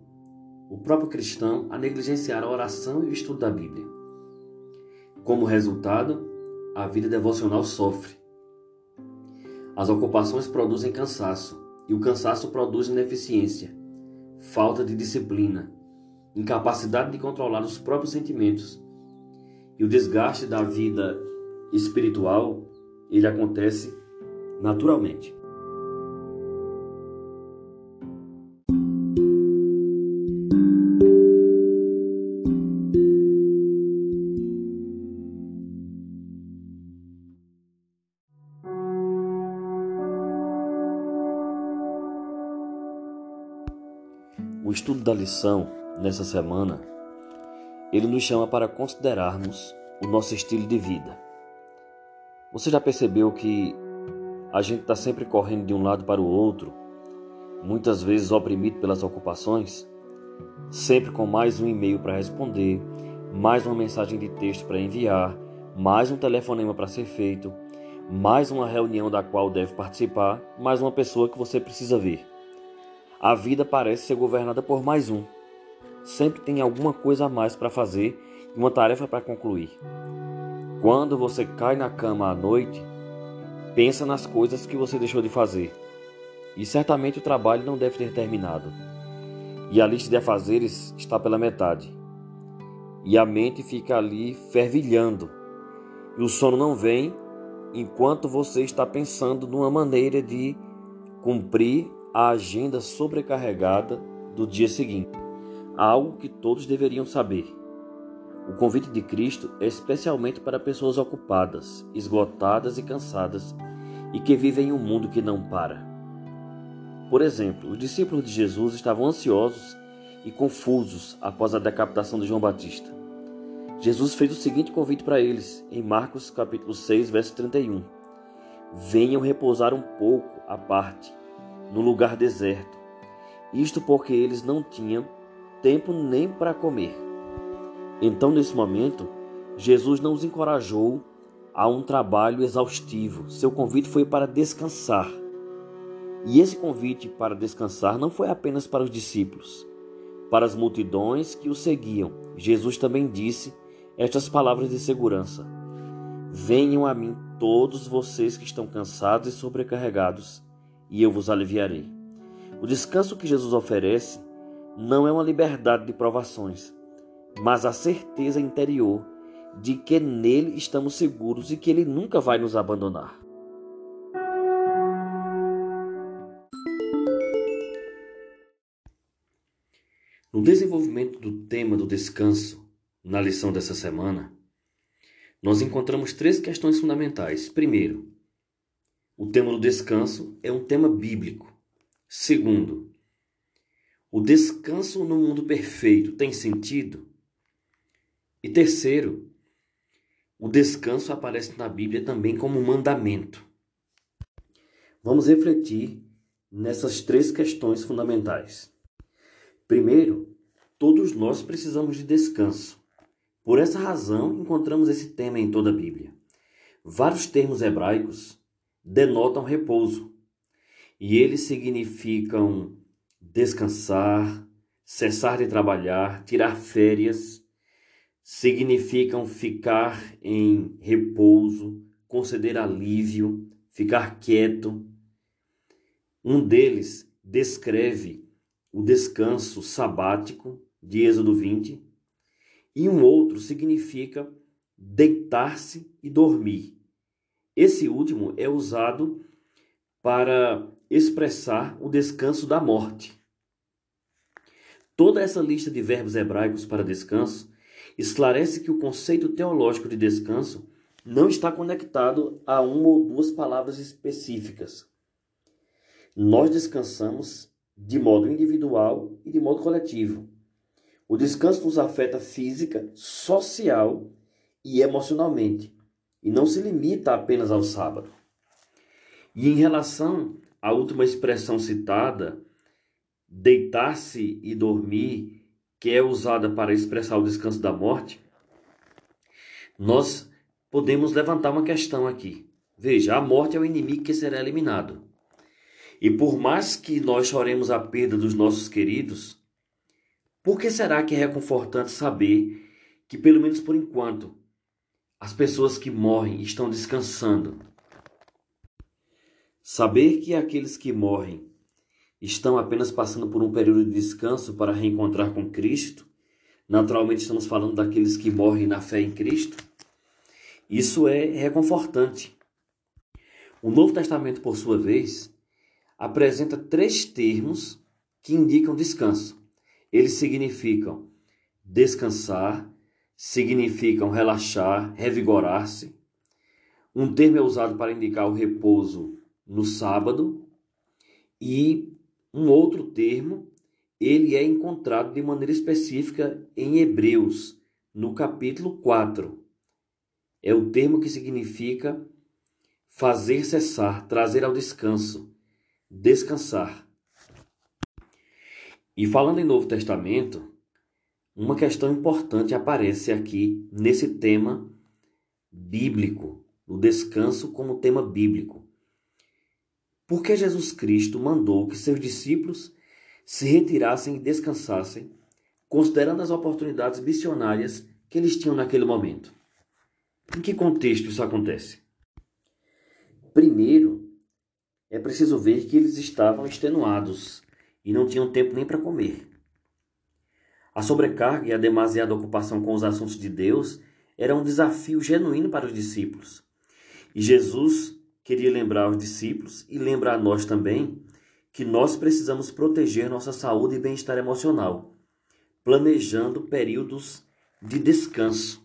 o 0.70 0.78
próprio 0.78 1.10
cristão, 1.10 1.66
a 1.68 1.76
negligenciar 1.76 2.42
a 2.42 2.50
oração 2.50 3.04
e 3.04 3.10
o 3.10 3.12
estudo 3.12 3.40
da 3.40 3.50
Bíblia. 3.50 3.84
Como 5.22 5.44
resultado, 5.44 6.26
a 6.74 6.86
vida 6.86 7.10
devocional 7.10 7.62
sofre. 7.62 8.16
As 9.76 9.90
ocupações 9.90 10.46
produzem 10.46 10.90
cansaço, 10.92 11.60
e 11.86 11.92
o 11.92 12.00
cansaço 12.00 12.48
produz 12.48 12.88
ineficiência, 12.88 13.76
falta 14.38 14.82
de 14.82 14.96
disciplina, 14.96 15.81
incapacidade 16.34 17.12
de 17.12 17.18
controlar 17.18 17.62
os 17.62 17.78
próprios 17.78 18.12
sentimentos. 18.12 18.82
E 19.78 19.84
o 19.84 19.88
desgaste 19.88 20.46
da 20.46 20.62
vida 20.62 21.18
espiritual, 21.72 22.62
ele 23.10 23.26
acontece 23.26 23.92
naturalmente. 24.62 25.34
O 44.64 44.70
estudo 44.70 45.00
da 45.00 45.12
lição 45.12 45.81
nessa 46.00 46.24
semana, 46.24 46.80
ele 47.92 48.06
nos 48.06 48.22
chama 48.22 48.46
para 48.46 48.68
considerarmos 48.68 49.74
o 50.02 50.06
nosso 50.06 50.34
estilo 50.34 50.66
de 50.66 50.78
vida. 50.78 51.18
Você 52.52 52.70
já 52.70 52.80
percebeu 52.80 53.30
que 53.32 53.74
a 54.52 54.60
gente 54.60 54.80
está 54.80 54.94
sempre 54.94 55.24
correndo 55.24 55.66
de 55.66 55.74
um 55.74 55.82
lado 55.82 56.04
para 56.04 56.20
o 56.20 56.26
outro, 56.26 56.72
muitas 57.62 58.02
vezes 58.02 58.32
oprimido 58.32 58.80
pelas 58.80 59.02
ocupações, 59.02 59.88
sempre 60.70 61.10
com 61.10 61.26
mais 61.26 61.60
um 61.60 61.66
e-mail 61.66 61.98
para 61.98 62.16
responder, 62.16 62.80
mais 63.32 63.66
uma 63.66 63.74
mensagem 63.74 64.18
de 64.18 64.28
texto 64.28 64.66
para 64.66 64.80
enviar, 64.80 65.36
mais 65.76 66.10
um 66.10 66.16
telefonema 66.16 66.74
para 66.74 66.86
ser 66.86 67.04
feito, 67.04 67.52
mais 68.10 68.50
uma 68.50 68.66
reunião 68.66 69.10
da 69.10 69.22
qual 69.22 69.48
deve 69.48 69.74
participar, 69.74 70.40
mais 70.58 70.82
uma 70.82 70.92
pessoa 70.92 71.28
que 71.28 71.38
você 71.38 71.58
precisa 71.58 71.98
ver. 71.98 72.26
A 73.20 73.34
vida 73.34 73.64
parece 73.64 74.06
ser 74.06 74.16
governada 74.16 74.60
por 74.60 74.82
mais 74.82 75.08
um. 75.08 75.24
Sempre 76.04 76.40
tem 76.40 76.60
alguma 76.60 76.92
coisa 76.92 77.26
a 77.26 77.28
mais 77.28 77.54
para 77.54 77.70
fazer 77.70 78.18
e 78.54 78.58
uma 78.58 78.70
tarefa 78.70 79.06
para 79.06 79.20
concluir. 79.20 79.70
Quando 80.80 81.16
você 81.16 81.44
cai 81.44 81.76
na 81.76 81.88
cama 81.88 82.28
à 82.28 82.34
noite, 82.34 82.82
pensa 83.74 84.04
nas 84.04 84.26
coisas 84.26 84.66
que 84.66 84.76
você 84.76 84.98
deixou 84.98 85.22
de 85.22 85.28
fazer. 85.28 85.72
E 86.56 86.66
certamente 86.66 87.18
o 87.18 87.22
trabalho 87.22 87.64
não 87.64 87.78
deve 87.78 87.96
ter 87.96 88.12
terminado. 88.12 88.72
E 89.70 89.80
a 89.80 89.86
lista 89.86 90.10
de 90.10 90.16
afazeres 90.16 90.92
está 90.98 91.18
pela 91.18 91.38
metade. 91.38 91.96
E 93.04 93.16
a 93.16 93.24
mente 93.24 93.62
fica 93.62 93.96
ali 93.96 94.34
fervilhando. 94.34 95.30
E 96.18 96.22
o 96.22 96.28
sono 96.28 96.56
não 96.56 96.74
vem 96.74 97.14
enquanto 97.72 98.28
você 98.28 98.62
está 98.62 98.84
pensando 98.84 99.46
numa 99.46 99.70
maneira 99.70 100.20
de 100.20 100.56
cumprir 101.22 101.88
a 102.12 102.28
agenda 102.30 102.80
sobrecarregada 102.80 104.00
do 104.34 104.46
dia 104.46 104.68
seguinte. 104.68 105.21
Algo 105.76 106.18
que 106.18 106.28
todos 106.28 106.66
deveriam 106.66 107.04
saber. 107.04 107.46
O 108.48 108.54
convite 108.54 108.90
de 108.90 109.00
Cristo 109.00 109.50
é 109.60 109.66
especialmente 109.66 110.40
para 110.40 110.60
pessoas 110.60 110.98
ocupadas, 110.98 111.86
esgotadas 111.94 112.76
e 112.76 112.82
cansadas 112.82 113.54
e 114.12 114.20
que 114.20 114.36
vivem 114.36 114.68
em 114.68 114.72
um 114.72 114.78
mundo 114.78 115.08
que 115.08 115.22
não 115.22 115.40
para. 115.40 115.86
Por 117.08 117.22
exemplo, 117.22 117.70
os 117.70 117.78
discípulos 117.78 118.24
de 118.24 118.32
Jesus 118.32 118.74
estavam 118.74 119.06
ansiosos 119.06 119.76
e 120.24 120.30
confusos 120.30 121.16
após 121.20 121.54
a 121.54 121.58
decapitação 121.58 122.18
de 122.18 122.26
João 122.26 122.40
Batista. 122.40 122.90
Jesus 123.80 124.14
fez 124.14 124.30
o 124.32 124.40
seguinte 124.40 124.72
convite 124.72 125.02
para 125.02 125.20
eles 125.20 125.66
em 125.70 125.82
Marcos 125.82 126.30
capítulo 126.30 126.74
6, 126.74 127.10
verso 127.10 127.34
31. 127.34 127.82
Venham 128.74 129.20
repousar 129.20 129.74
um 129.74 129.82
pouco 129.82 130.40
à 130.46 130.56
parte 130.56 131.12
no 131.72 131.80
lugar 131.80 132.16
deserto. 132.16 132.78
Isto 133.52 133.80
porque 133.80 134.12
eles 134.12 134.42
não 134.42 134.62
tinham 134.62 135.04
tempo 135.62 135.92
nem 135.92 136.28
para 136.28 136.52
comer. 136.52 136.94
Então, 138.00 138.30
nesse 138.32 138.54
momento, 138.54 139.08
Jesus 139.56 140.00
não 140.00 140.12
os 140.12 140.24
encorajou 140.24 141.00
a 141.54 141.68
um 141.68 141.82
trabalho 141.82 142.42
exaustivo. 142.42 143.30
Seu 143.30 143.50
convite 143.50 143.88
foi 143.88 144.04
para 144.04 144.26
descansar. 144.26 145.10
E 146.24 146.40
esse 146.40 146.56
convite 146.56 147.08
para 147.08 147.34
descansar 147.34 147.98
não 147.98 148.10
foi 148.10 148.28
apenas 148.28 148.66
para 148.66 148.82
os 148.82 148.90
discípulos, 148.90 149.66
para 150.30 150.46
as 150.46 150.54
multidões 150.54 151.34
que 151.34 151.48
o 151.48 151.54
seguiam. 151.54 152.12
Jesus 152.36 152.76
também 152.76 153.08
disse 153.08 153.52
estas 153.96 154.28
palavras 154.28 154.70
de 154.70 154.78
segurança: 154.78 155.46
Venham 156.32 156.86
a 156.86 156.94
mim 156.94 157.16
todos 157.38 157.86
vocês 157.86 158.36
que 158.36 158.44
estão 158.44 158.66
cansados 158.66 159.28
e 159.28 159.32
sobrecarregados, 159.32 160.42
e 160.88 161.02
eu 161.02 161.10
vos 161.10 161.28
aliviarei. 161.28 161.90
O 162.60 162.66
descanso 162.66 163.16
que 163.16 163.26
Jesus 163.26 163.52
oferece 163.52 164.20
não 164.76 165.06
é 165.06 165.12
uma 165.12 165.22
liberdade 165.22 165.86
de 165.86 165.92
provações, 165.92 166.74
mas 167.40 167.64
a 167.64 167.72
certeza 167.72 168.40
interior 168.40 169.06
de 169.60 169.76
que 169.76 170.00
nele 170.00 170.56
estamos 170.56 170.94
seguros 170.94 171.50
e 171.50 171.56
que 171.56 171.70
ele 171.70 171.84
nunca 171.84 172.20
vai 172.20 172.38
nos 172.38 172.56
abandonar. 172.56 173.20
No 180.32 180.42
desenvolvimento 180.42 181.20
do 181.20 181.46
tema 181.46 181.76
do 181.76 181.86
descanso, 181.86 182.66
na 183.04 183.20
lição 183.20 183.52
dessa 183.52 183.74
semana, 183.74 184.32
nós 185.42 185.60
encontramos 185.60 186.14
três 186.14 186.38
questões 186.40 186.80
fundamentais. 186.80 187.48
Primeiro, 187.48 188.10
o 189.16 189.26
tema 189.26 189.50
do 189.50 189.60
descanso 189.60 190.38
é 190.42 190.50
um 190.50 190.64
tema 190.64 190.88
bíblico. 190.88 191.52
Segundo, 192.08 192.91
o 194.12 194.20
descanso 194.20 195.02
no 195.06 195.16
mundo 195.16 195.44
perfeito 195.44 196.12
tem 196.12 196.34
sentido? 196.34 197.08
E 198.42 198.50
terceiro, 198.50 199.32
o 200.38 200.50
descanso 200.50 201.10
aparece 201.14 201.56
na 201.56 201.66
Bíblia 201.66 202.04
também 202.04 202.36
como 202.36 202.60
um 202.60 202.66
mandamento. 202.66 203.42
Vamos 205.02 205.28
refletir 205.28 206.04
nessas 206.50 207.00
três 207.00 207.32
questões 207.32 207.84
fundamentais. 207.84 208.70
Primeiro, 209.66 210.36
todos 210.78 211.14
nós 211.14 211.40
precisamos 211.40 211.96
de 211.96 212.02
descanso. 212.02 212.78
Por 213.42 213.58
essa 213.58 213.78
razão, 213.78 214.38
encontramos 214.40 214.90
esse 214.90 215.08
tema 215.08 215.40
em 215.40 215.50
toda 215.50 215.70
a 215.70 215.72
Bíblia. 215.72 216.12
Vários 216.84 217.24
termos 217.24 217.62
hebraicos 217.62 218.38
denotam 218.84 219.42
repouso. 219.42 220.12
E 221.00 221.16
eles 221.16 221.40
significam 221.42 222.76
descansar, 223.32 224.46
cessar 224.84 225.38
de 225.38 225.46
trabalhar, 225.46 226.24
tirar 226.24 226.56
férias, 226.56 227.42
significam 228.22 229.26
ficar 229.26 229.98
em 230.20 230.76
repouso, 230.80 231.82
conceder 232.06 232.58
alívio, 232.58 233.48
ficar 233.70 234.20
quieto. 234.20 234.86
Um 236.24 236.46
deles 236.46 237.10
descreve 237.24 238.28
o 238.70 238.82
descanso 238.82 239.62
sabático 239.62 240.60
de 240.82 241.02
Êxodo 241.02 241.34
20, 241.34 241.80
e 242.74 242.88
um 242.88 243.02
outro 243.02 243.38
significa 243.38 244.30
deitar-se 244.76 245.90
e 246.02 246.10
dormir, 246.10 246.76
esse 247.54 247.88
último 247.88 248.32
é 248.36 248.48
usado 248.48 249.24
para 250.00 250.66
expressar 250.90 251.76
o 251.80 251.88
descanso 251.88 252.46
da 252.46 252.60
morte. 252.60 253.21
Toda 254.96 255.22
essa 255.22 255.40
lista 255.40 255.70
de 255.70 255.80
verbos 255.80 256.14
hebraicos 256.14 256.66
para 256.66 256.84
descanso 256.84 257.50
esclarece 257.96 258.60
que 258.60 258.70
o 258.70 258.78
conceito 258.78 259.28
teológico 259.30 259.88
de 259.88 259.96
descanso 259.96 260.68
não 261.04 261.28
está 261.28 261.50
conectado 261.50 262.40
a 262.46 262.60
uma 262.60 262.88
ou 262.88 263.04
duas 263.04 263.30
palavras 263.30 263.78
específicas. 263.78 264.86
Nós 266.14 266.50
descansamos 266.50 267.50
de 267.76 267.98
modo 267.98 268.30
individual 268.30 269.12
e 269.24 269.30
de 269.30 269.40
modo 269.40 269.62
coletivo. 269.62 270.28
O 271.08 271.16
descanso 271.16 271.64
nos 271.64 271.78
afeta 271.78 272.20
física, 272.20 272.90
social 272.94 274.10
e 274.64 274.80
emocionalmente 274.82 275.74
e 276.22 276.30
não 276.30 276.46
se 276.46 276.60
limita 276.60 277.14
apenas 277.14 277.50
ao 277.50 277.62
sábado. 277.62 278.08
E 279.34 279.48
em 279.48 279.54
relação 279.54 280.36
à 280.60 280.72
última 280.72 281.04
expressão 281.04 281.58
citada, 281.58 282.40
deitar-se 283.32 284.38
e 284.42 284.54
dormir, 284.54 285.42
que 285.80 285.90
é 285.90 286.02
usada 286.02 286.50
para 286.50 286.74
expressar 286.74 287.16
o 287.16 287.24
descanso 287.24 287.58
da 287.60 287.72
morte, 287.72 288.20
nós 289.78 290.30
podemos 290.70 291.12
levantar 291.12 291.50
uma 291.50 291.64
questão 291.64 292.06
aqui. 292.06 292.46
Veja, 292.76 293.16
a 293.16 293.20
morte 293.20 293.56
é 293.56 293.60
o 293.60 293.64
inimigo 293.64 294.04
que 294.04 294.12
será 294.12 294.38
eliminado. 294.38 295.02
E 296.00 296.10
por 296.10 296.38
mais 296.38 296.76
que 296.76 297.00
nós 297.00 297.28
choremos 297.28 297.70
a 297.70 297.80
perda 297.80 298.16
dos 298.16 298.34
nossos 298.34 298.68
queridos, 298.68 299.40
por 300.42 300.60
que 300.60 300.70
será 300.70 301.02
que 301.02 301.14
é 301.14 301.18
reconfortante 301.18 301.90
saber 301.90 302.68
que, 303.08 303.16
pelo 303.16 303.40
menos 303.40 303.60
por 303.60 303.74
enquanto, 303.74 304.36
as 305.18 305.32
pessoas 305.32 305.78
que 305.78 305.90
morrem 305.90 306.42
estão 306.42 306.68
descansando? 306.68 307.58
Saber 309.62 310.18
que 310.18 310.34
aqueles 310.34 310.76
que 310.76 310.92
morrem 310.92 311.51
estão 312.22 312.56
apenas 312.56 312.92
passando 312.92 313.26
por 313.26 313.42
um 313.42 313.50
período 313.50 313.84
de 313.84 313.90
descanso 313.90 314.54
para 314.54 314.72
reencontrar 314.72 315.34
com 315.34 315.50
Cristo, 315.50 316.06
naturalmente 316.68 317.22
estamos 317.22 317.46
falando 317.46 317.74
daqueles 317.74 318.16
que 318.16 318.30
morrem 318.30 318.66
na 318.66 318.80
fé 318.80 319.00
em 319.00 319.10
Cristo, 319.10 319.56
isso 320.70 321.08
é 321.08 321.24
reconfortante. 321.24 322.34
O 323.60 323.70
Novo 323.70 323.92
Testamento, 323.92 324.40
por 324.40 324.56
sua 324.56 324.78
vez, 324.78 325.32
apresenta 325.98 326.56
três 326.56 327.04
termos 327.04 327.78
que 328.22 328.34
indicam 328.34 328.74
descanso. 328.74 329.36
Eles 329.92 330.14
significam 330.14 331.08
descansar, 331.64 332.68
significam 333.16 334.10
relaxar, 334.10 334.94
revigorar-se. 334.94 335.94
Um 336.94 337.12
termo 337.14 337.38
é 337.38 337.40
usado 337.40 337.76
para 337.76 337.92
indicar 337.92 338.28
o 338.28 338.32
repouso 338.32 339.18
no 339.46 339.64
sábado 339.64 340.46
e 341.40 341.91
um 342.32 342.48
outro 342.48 342.90
termo 342.90 343.50
ele 344.00 344.34
é 344.34 344.42
encontrado 344.42 345.12
de 345.14 345.22
maneira 345.22 345.52
específica 345.52 346.44
em 346.56 346.78
Hebreus, 346.78 347.56
no 347.94 348.14
capítulo 348.14 348.78
4. 348.78 349.40
É 350.42 350.52
o 350.52 350.70
termo 350.70 350.98
que 350.98 351.08
significa 351.08 352.04
fazer 352.88 353.44
cessar, 353.44 354.08
trazer 354.08 354.44
ao 354.44 354.52
descanso, 354.52 355.32
descansar. 355.88 356.88
E 358.96 359.06
falando 359.06 359.38
em 359.38 359.44
Novo 359.44 359.68
Testamento, 359.68 360.52
uma 361.34 361.54
questão 361.54 361.92
importante 361.92 362.54
aparece 362.54 363.12
aqui 363.12 363.68
nesse 363.72 364.18
tema 364.18 364.68
bíblico, 365.50 366.44
o 366.66 366.76
descanso 366.76 367.52
como 367.52 367.78
tema 367.78 368.02
bíblico. 368.02 368.61
Por 370.06 370.22
que 370.22 370.36
Jesus 370.36 370.72
Cristo 370.72 371.18
mandou 371.18 371.68
que 371.68 371.76
seus 371.76 371.98
discípulos 371.98 372.74
se 373.24 373.46
retirassem 373.46 374.16
e 374.16 374.18
descansassem, 374.18 375.10
considerando 375.68 376.22
as 376.22 376.30
oportunidades 376.30 377.00
missionárias 377.00 377.86
que 378.10 378.18
eles 378.18 378.36
tinham 378.36 378.54
naquele 378.54 378.84
momento? 378.84 379.32
Em 380.36 380.40
que 380.40 380.54
contexto 380.54 381.08
isso 381.08 381.22
acontece? 381.22 381.80
Primeiro, 383.32 384.10
é 384.90 384.98
preciso 384.98 385.38
ver 385.38 385.66
que 385.66 385.76
eles 385.76 385.96
estavam 385.96 386.44
extenuados 386.44 387.42
e 387.84 387.92
não 387.92 388.06
tinham 388.06 388.30
tempo 388.30 388.54
nem 388.54 388.66
para 388.66 388.78
comer. 388.78 389.26
A 390.74 390.82
sobrecarga 390.82 391.48
e 391.48 391.52
a 391.52 391.58
demasiada 391.58 392.14
ocupação 392.14 392.62
com 392.62 392.74
os 392.74 392.84
assuntos 392.84 393.18
de 393.18 393.28
Deus 393.28 393.80
era 394.16 394.34
um 394.34 394.42
desafio 394.42 395.00
genuíno 395.00 395.48
para 395.48 395.66
os 395.66 395.72
discípulos. 395.72 396.42
E 397.14 397.20
Jesus 397.20 397.98
queria 398.24 398.50
lembrar 398.50 398.84
aos 398.84 398.96
discípulos 398.96 399.66
e 399.68 399.78
lembrar 399.78 400.14
a 400.14 400.18
nós 400.18 400.44
também 400.44 401.02
que 401.52 401.64
nós 401.64 401.96
precisamos 401.96 402.50
proteger 402.50 403.10
nossa 403.10 403.32
saúde 403.32 403.76
e 403.76 403.78
bem-estar 403.78 404.16
emocional, 404.16 404.96
planejando 405.62 406.42
períodos 406.42 407.22
de 407.60 407.78
descanso. 407.78 408.62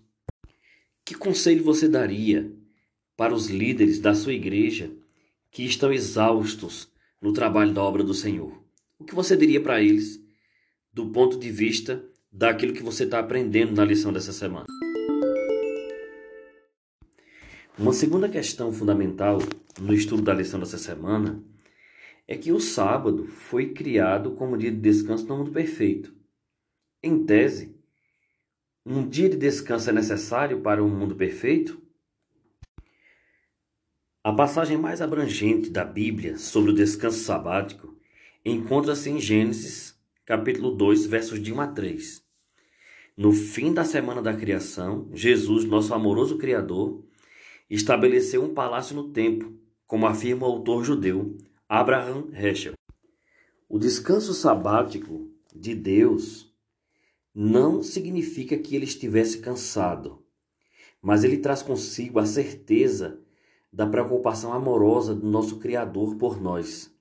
Que 1.03 1.13
conselho 1.13 1.63
você 1.63 1.87
daria 1.87 2.51
para 3.15 3.33
os 3.33 3.47
líderes 3.47 3.99
da 3.99 4.13
sua 4.13 4.33
igreja 4.33 4.91
que 5.51 5.63
estão 5.63 5.91
exaustos 5.91 6.87
no 7.21 7.33
trabalho 7.33 7.73
da 7.73 7.83
obra 7.83 8.03
do 8.03 8.13
Senhor? 8.13 8.53
O 8.97 9.03
que 9.03 9.15
você 9.15 9.35
diria 9.35 9.61
para 9.61 9.81
eles 9.81 10.21
do 10.93 11.07
ponto 11.07 11.37
de 11.37 11.51
vista 11.51 12.03
daquilo 12.31 12.73
que 12.73 12.83
você 12.83 13.03
está 13.03 13.19
aprendendo 13.19 13.73
na 13.73 13.85
lição 13.85 14.13
dessa 14.13 14.31
semana? 14.31 14.65
Uma 17.79 17.93
segunda 17.93 18.27
questão 18.27 18.73
fundamental 18.73 19.37
no 19.79 19.93
estudo 19.93 20.23
da 20.23 20.33
lição 20.33 20.59
dessa 20.59 20.79
semana 20.79 21.43
é 22.27 22.35
que 22.35 22.51
o 22.51 22.59
sábado 22.59 23.27
foi 23.27 23.71
criado 23.71 24.31
como 24.31 24.57
dia 24.57 24.71
de 24.71 24.79
descanso 24.79 25.27
no 25.27 25.37
mundo 25.37 25.51
perfeito. 25.51 26.11
Em 27.03 27.23
tese, 27.23 27.77
um 28.83 29.07
dia 29.07 29.29
de 29.29 29.37
descanso 29.37 29.91
é 29.91 29.93
necessário 29.93 30.59
para 30.61 30.83
um 30.83 30.89
mundo 30.89 31.15
perfeito? 31.15 31.79
A 34.23 34.33
passagem 34.33 34.75
mais 34.75 34.99
abrangente 34.99 35.69
da 35.69 35.85
Bíblia 35.85 36.35
sobre 36.39 36.71
o 36.71 36.75
descanso 36.75 37.19
sabático 37.19 37.95
encontra-se 38.43 39.11
em 39.11 39.19
Gênesis, 39.19 39.95
capítulo 40.25 40.71
2, 40.71 41.05
versos 41.05 41.39
de 41.39 41.53
1 41.53 41.61
a 41.61 41.67
3. 41.67 42.25
No 43.15 43.31
fim 43.31 43.71
da 43.71 43.83
semana 43.83 44.21
da 44.21 44.33
criação, 44.33 45.11
Jesus, 45.13 45.63
nosso 45.63 45.93
amoroso 45.93 46.39
Criador, 46.39 47.06
estabeleceu 47.69 48.43
um 48.43 48.53
palácio 48.53 48.95
no 48.95 49.09
templo, 49.09 49.59
como 49.85 50.05
afirma 50.05 50.47
o 50.47 50.51
autor 50.51 50.83
judeu 50.83 51.37
Abraham 51.67 52.27
Heschel. 52.33 52.73
O 53.67 53.77
descanso 53.77 54.33
sabático 54.33 55.29
de 55.53 55.75
Deus 55.75 56.53
não 57.33 57.83
significa 57.83 58.57
que 58.57 58.75
ele 58.75 58.85
estivesse 58.85 59.39
cansado, 59.39 60.25
mas 61.01 61.23
ele 61.23 61.37
traz 61.37 61.61
consigo 61.61 62.19
a 62.19 62.25
certeza 62.25 63.21
da 63.71 63.85
preocupação 63.85 64.53
amorosa 64.53 65.13
do 65.13 65.27
nosso 65.27 65.59
Criador 65.59 66.15
por 66.15 66.41
nós. 66.41 66.91